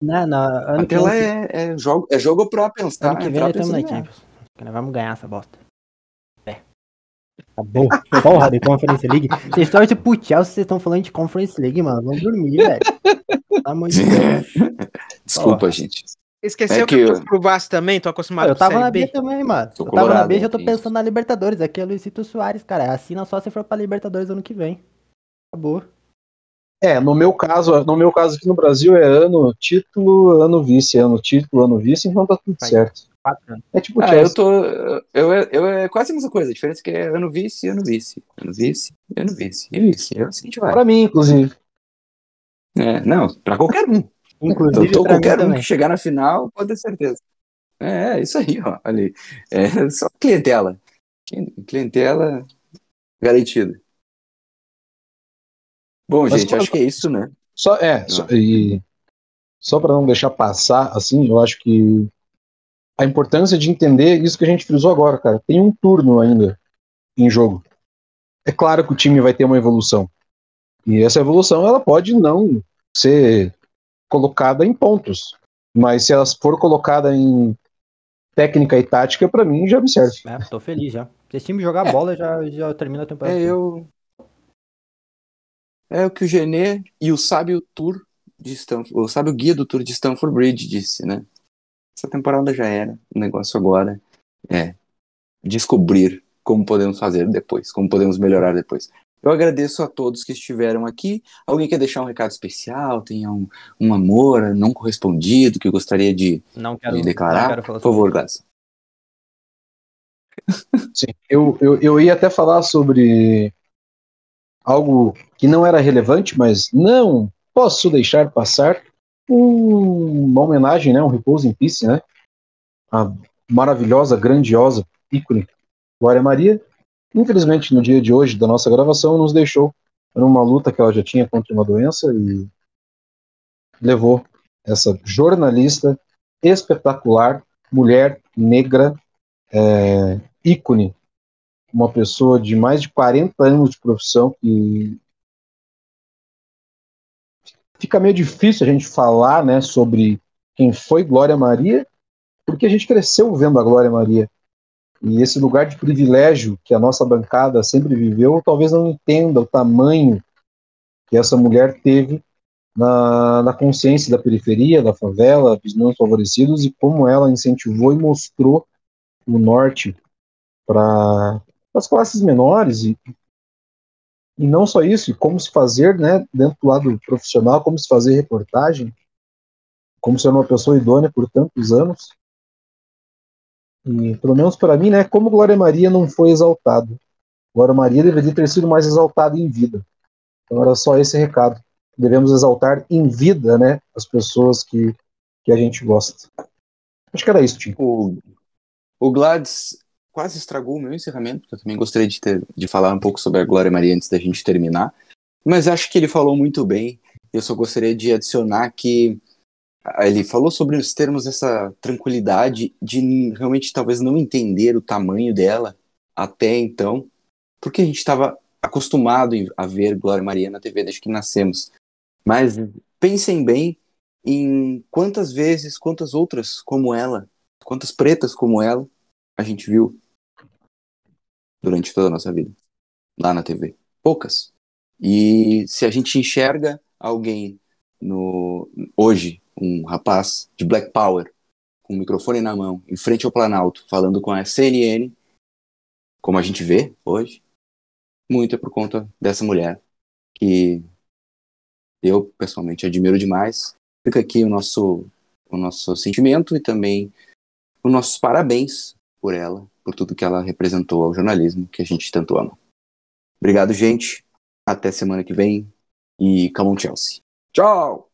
[0.00, 3.10] Não, não, ano que Até lá vem, é, é jogo, é jogo pra pensar.
[3.10, 4.22] ano que vem entrar nós estamos na Champions.
[4.60, 5.58] Nós vamos ganhar essa bosta.
[7.58, 7.60] É.
[7.60, 7.88] Acabou.
[8.22, 9.28] Porra de Conference League.
[9.50, 12.02] Vocês torcem pro Chelsea, vocês estão falando de Conference League, mano.
[12.02, 12.80] Vamos dormir, velho.
[13.02, 14.78] Pelo amor de Deus.
[15.24, 16.04] Desculpa, gente.
[16.40, 18.00] Esqueceu É que, que eu torço pro Vasco também?
[18.00, 19.08] Tô acostumado eu tava na B B.
[19.08, 19.72] também, mano.
[19.74, 21.60] Sou eu tava na colorado, B já tô é pensando na Libertadores.
[21.60, 22.92] Aqui é Luizito Soares, cara.
[22.92, 24.80] Assina só se for pra Libertadores ano que vem.
[25.52, 25.82] Acabou.
[26.80, 30.96] É, no meu caso, no meu caso aqui no Brasil é ano título, ano vice,
[30.96, 32.70] ano título, ano vice, então tá tudo Vai.
[32.70, 33.02] certo.
[33.72, 34.24] É tipo Ah, Chelsea.
[34.30, 34.64] eu tô.
[35.14, 36.50] Eu, eu, é quase a mesma coisa.
[36.50, 38.22] A diferença é que é ano vice, ano vice.
[38.36, 39.68] Ano vice, ano vice.
[39.72, 40.18] E vice.
[40.18, 40.72] É assim que a gente vai.
[40.72, 41.52] Pra mim, inclusive.
[42.76, 44.08] É, não, pra qualquer um.
[44.40, 45.58] Inclusive, pra mim qualquer um também.
[45.58, 47.20] que chegar na final, pode ter certeza.
[47.80, 48.78] É, é isso aí, ó.
[48.84, 49.12] Ali.
[49.50, 50.78] É só clientela.
[51.66, 52.44] Clientela
[53.20, 53.80] garantida.
[56.08, 57.30] Bom, Mas gente, acho que é isso, né?
[57.54, 58.80] Só, é, só, e
[59.60, 62.08] só para não deixar passar, assim, eu acho que
[62.98, 65.42] a importância de entender isso que a gente frisou agora, cara.
[65.46, 66.58] Tem um turno ainda
[67.16, 67.62] em jogo.
[68.44, 70.10] É claro que o time vai ter uma evolução.
[70.84, 72.62] E essa evolução, ela pode não
[72.96, 73.54] ser
[74.08, 75.36] colocada em pontos.
[75.76, 77.56] Mas se ela for colocada em
[78.34, 80.16] técnica e tática, para mim já me serve.
[80.26, 81.06] É, tô feliz já.
[81.30, 83.38] Se esse time jogar bola, já, já termina a temporada.
[83.38, 83.86] É, eu.
[85.90, 88.02] É o que o Genê e o sábio Tour
[88.38, 91.24] de Stanford, o sábio guia do Tour de Stanford Bridge disse, né?
[91.98, 92.96] Essa temporada já era.
[93.12, 94.00] O negócio agora
[94.48, 94.76] é
[95.42, 98.88] descobrir como podemos fazer depois, como podemos melhorar depois.
[99.20, 101.24] Eu agradeço a todos que estiveram aqui.
[101.44, 103.02] Alguém quer deixar um recado especial?
[103.02, 103.48] Tem um,
[103.80, 107.40] um amor não correspondido que eu gostaria de, Não quero, de declarar?
[107.40, 108.44] não quero falar Por favor, Glasson.
[110.94, 113.52] Sim, eu, eu, eu ia até falar sobre
[114.64, 118.80] algo que não era relevante, mas não posso deixar passar
[119.28, 122.00] um- uma homenagem, né, um repouso em peace, né,
[122.90, 123.12] a
[123.50, 125.46] maravilhosa, grandiosa ícone
[126.00, 126.62] Glória Maria.
[127.14, 129.74] Infelizmente, no dia de hoje da nossa gravação, nos deixou
[130.14, 132.46] numa luta que ela já tinha contra uma doença e
[133.80, 134.24] levou
[134.64, 135.98] essa jornalista
[136.42, 137.42] espetacular,
[137.72, 138.94] mulher negra,
[139.50, 140.94] é, ícone,
[141.72, 144.98] uma pessoa de mais de 40 anos de profissão que
[147.78, 150.20] fica meio difícil a gente falar, né, sobre
[150.54, 151.86] quem foi Glória Maria,
[152.44, 154.28] porque a gente cresceu vendo a Glória Maria.
[155.00, 159.46] E esse lugar de privilégio que a nossa bancada sempre viveu, talvez não entenda o
[159.46, 160.22] tamanho
[161.06, 162.22] que essa mulher teve
[162.76, 167.98] na, na consciência da periferia, da favela, dos menos favorecidos, e como ela incentivou e
[167.98, 168.66] mostrou
[169.26, 169.96] o norte
[170.66, 171.40] para
[171.74, 172.96] as classes menores e,
[174.38, 178.14] e não só isso, como se fazer, né, dentro do lado profissional, como se fazer
[178.14, 178.94] reportagem,
[180.00, 182.10] como ser uma pessoa idônea por tantos anos.
[183.84, 186.96] E pelo menos para mim, né, como Glória Maria não foi exaltado.
[187.52, 189.84] Glória Maria deveria ter sido mais exaltada em vida.
[190.44, 191.60] Então era só esse recado.
[191.96, 194.94] Devemos exaltar em vida, né, as pessoas que,
[195.44, 196.28] que a gente gosta.
[197.12, 197.74] Acho que era isso, Tim.
[197.76, 198.16] O,
[199.00, 199.78] o Gladys
[200.18, 203.20] quase estragou o meu encerramento, porque eu também gostaria de, ter, de falar um pouco
[203.20, 204.92] sobre a Glória Maria antes da gente terminar.
[205.44, 206.98] Mas acho que ele falou muito bem.
[207.32, 209.16] Eu só gostaria de adicionar que
[209.84, 215.32] ah, ele falou sobre os termos essa tranquilidade de realmente talvez não entender o tamanho
[215.32, 215.76] dela
[216.16, 217.08] até então,
[217.60, 221.70] porque a gente estava acostumado a ver Glória Maria na TV desde que nascemos.
[222.24, 222.56] Mas
[222.98, 223.78] pensem bem
[224.24, 227.30] em quantas vezes, quantas outras como ela,
[227.62, 228.84] quantas pretas como ela
[229.38, 229.96] a gente viu
[231.62, 232.52] durante toda a nossa vida
[233.18, 233.76] lá na TV.
[234.02, 234.52] Poucas.
[235.00, 237.60] E se a gente enxerga alguém
[238.00, 241.32] no hoje, um rapaz de Black Power,
[241.82, 245.10] com o microfone na mão, em frente ao Planalto, falando com a CNN,
[246.20, 247.42] como a gente vê hoje,
[248.30, 249.80] muito é por conta dessa mulher
[250.34, 250.82] que
[252.02, 253.74] eu pessoalmente admiro demais.
[254.06, 255.06] Fica aqui o nosso
[255.50, 257.12] o nosso sentimento e também
[257.82, 262.10] os nossos parabéns por ela, por tudo que ela representou ao jornalismo que a gente
[262.10, 262.56] tanto ama.
[263.40, 264.24] Obrigado, gente.
[264.66, 265.72] Até semana que vem
[266.20, 267.22] e come on Chelsea.
[267.52, 268.07] Tchau!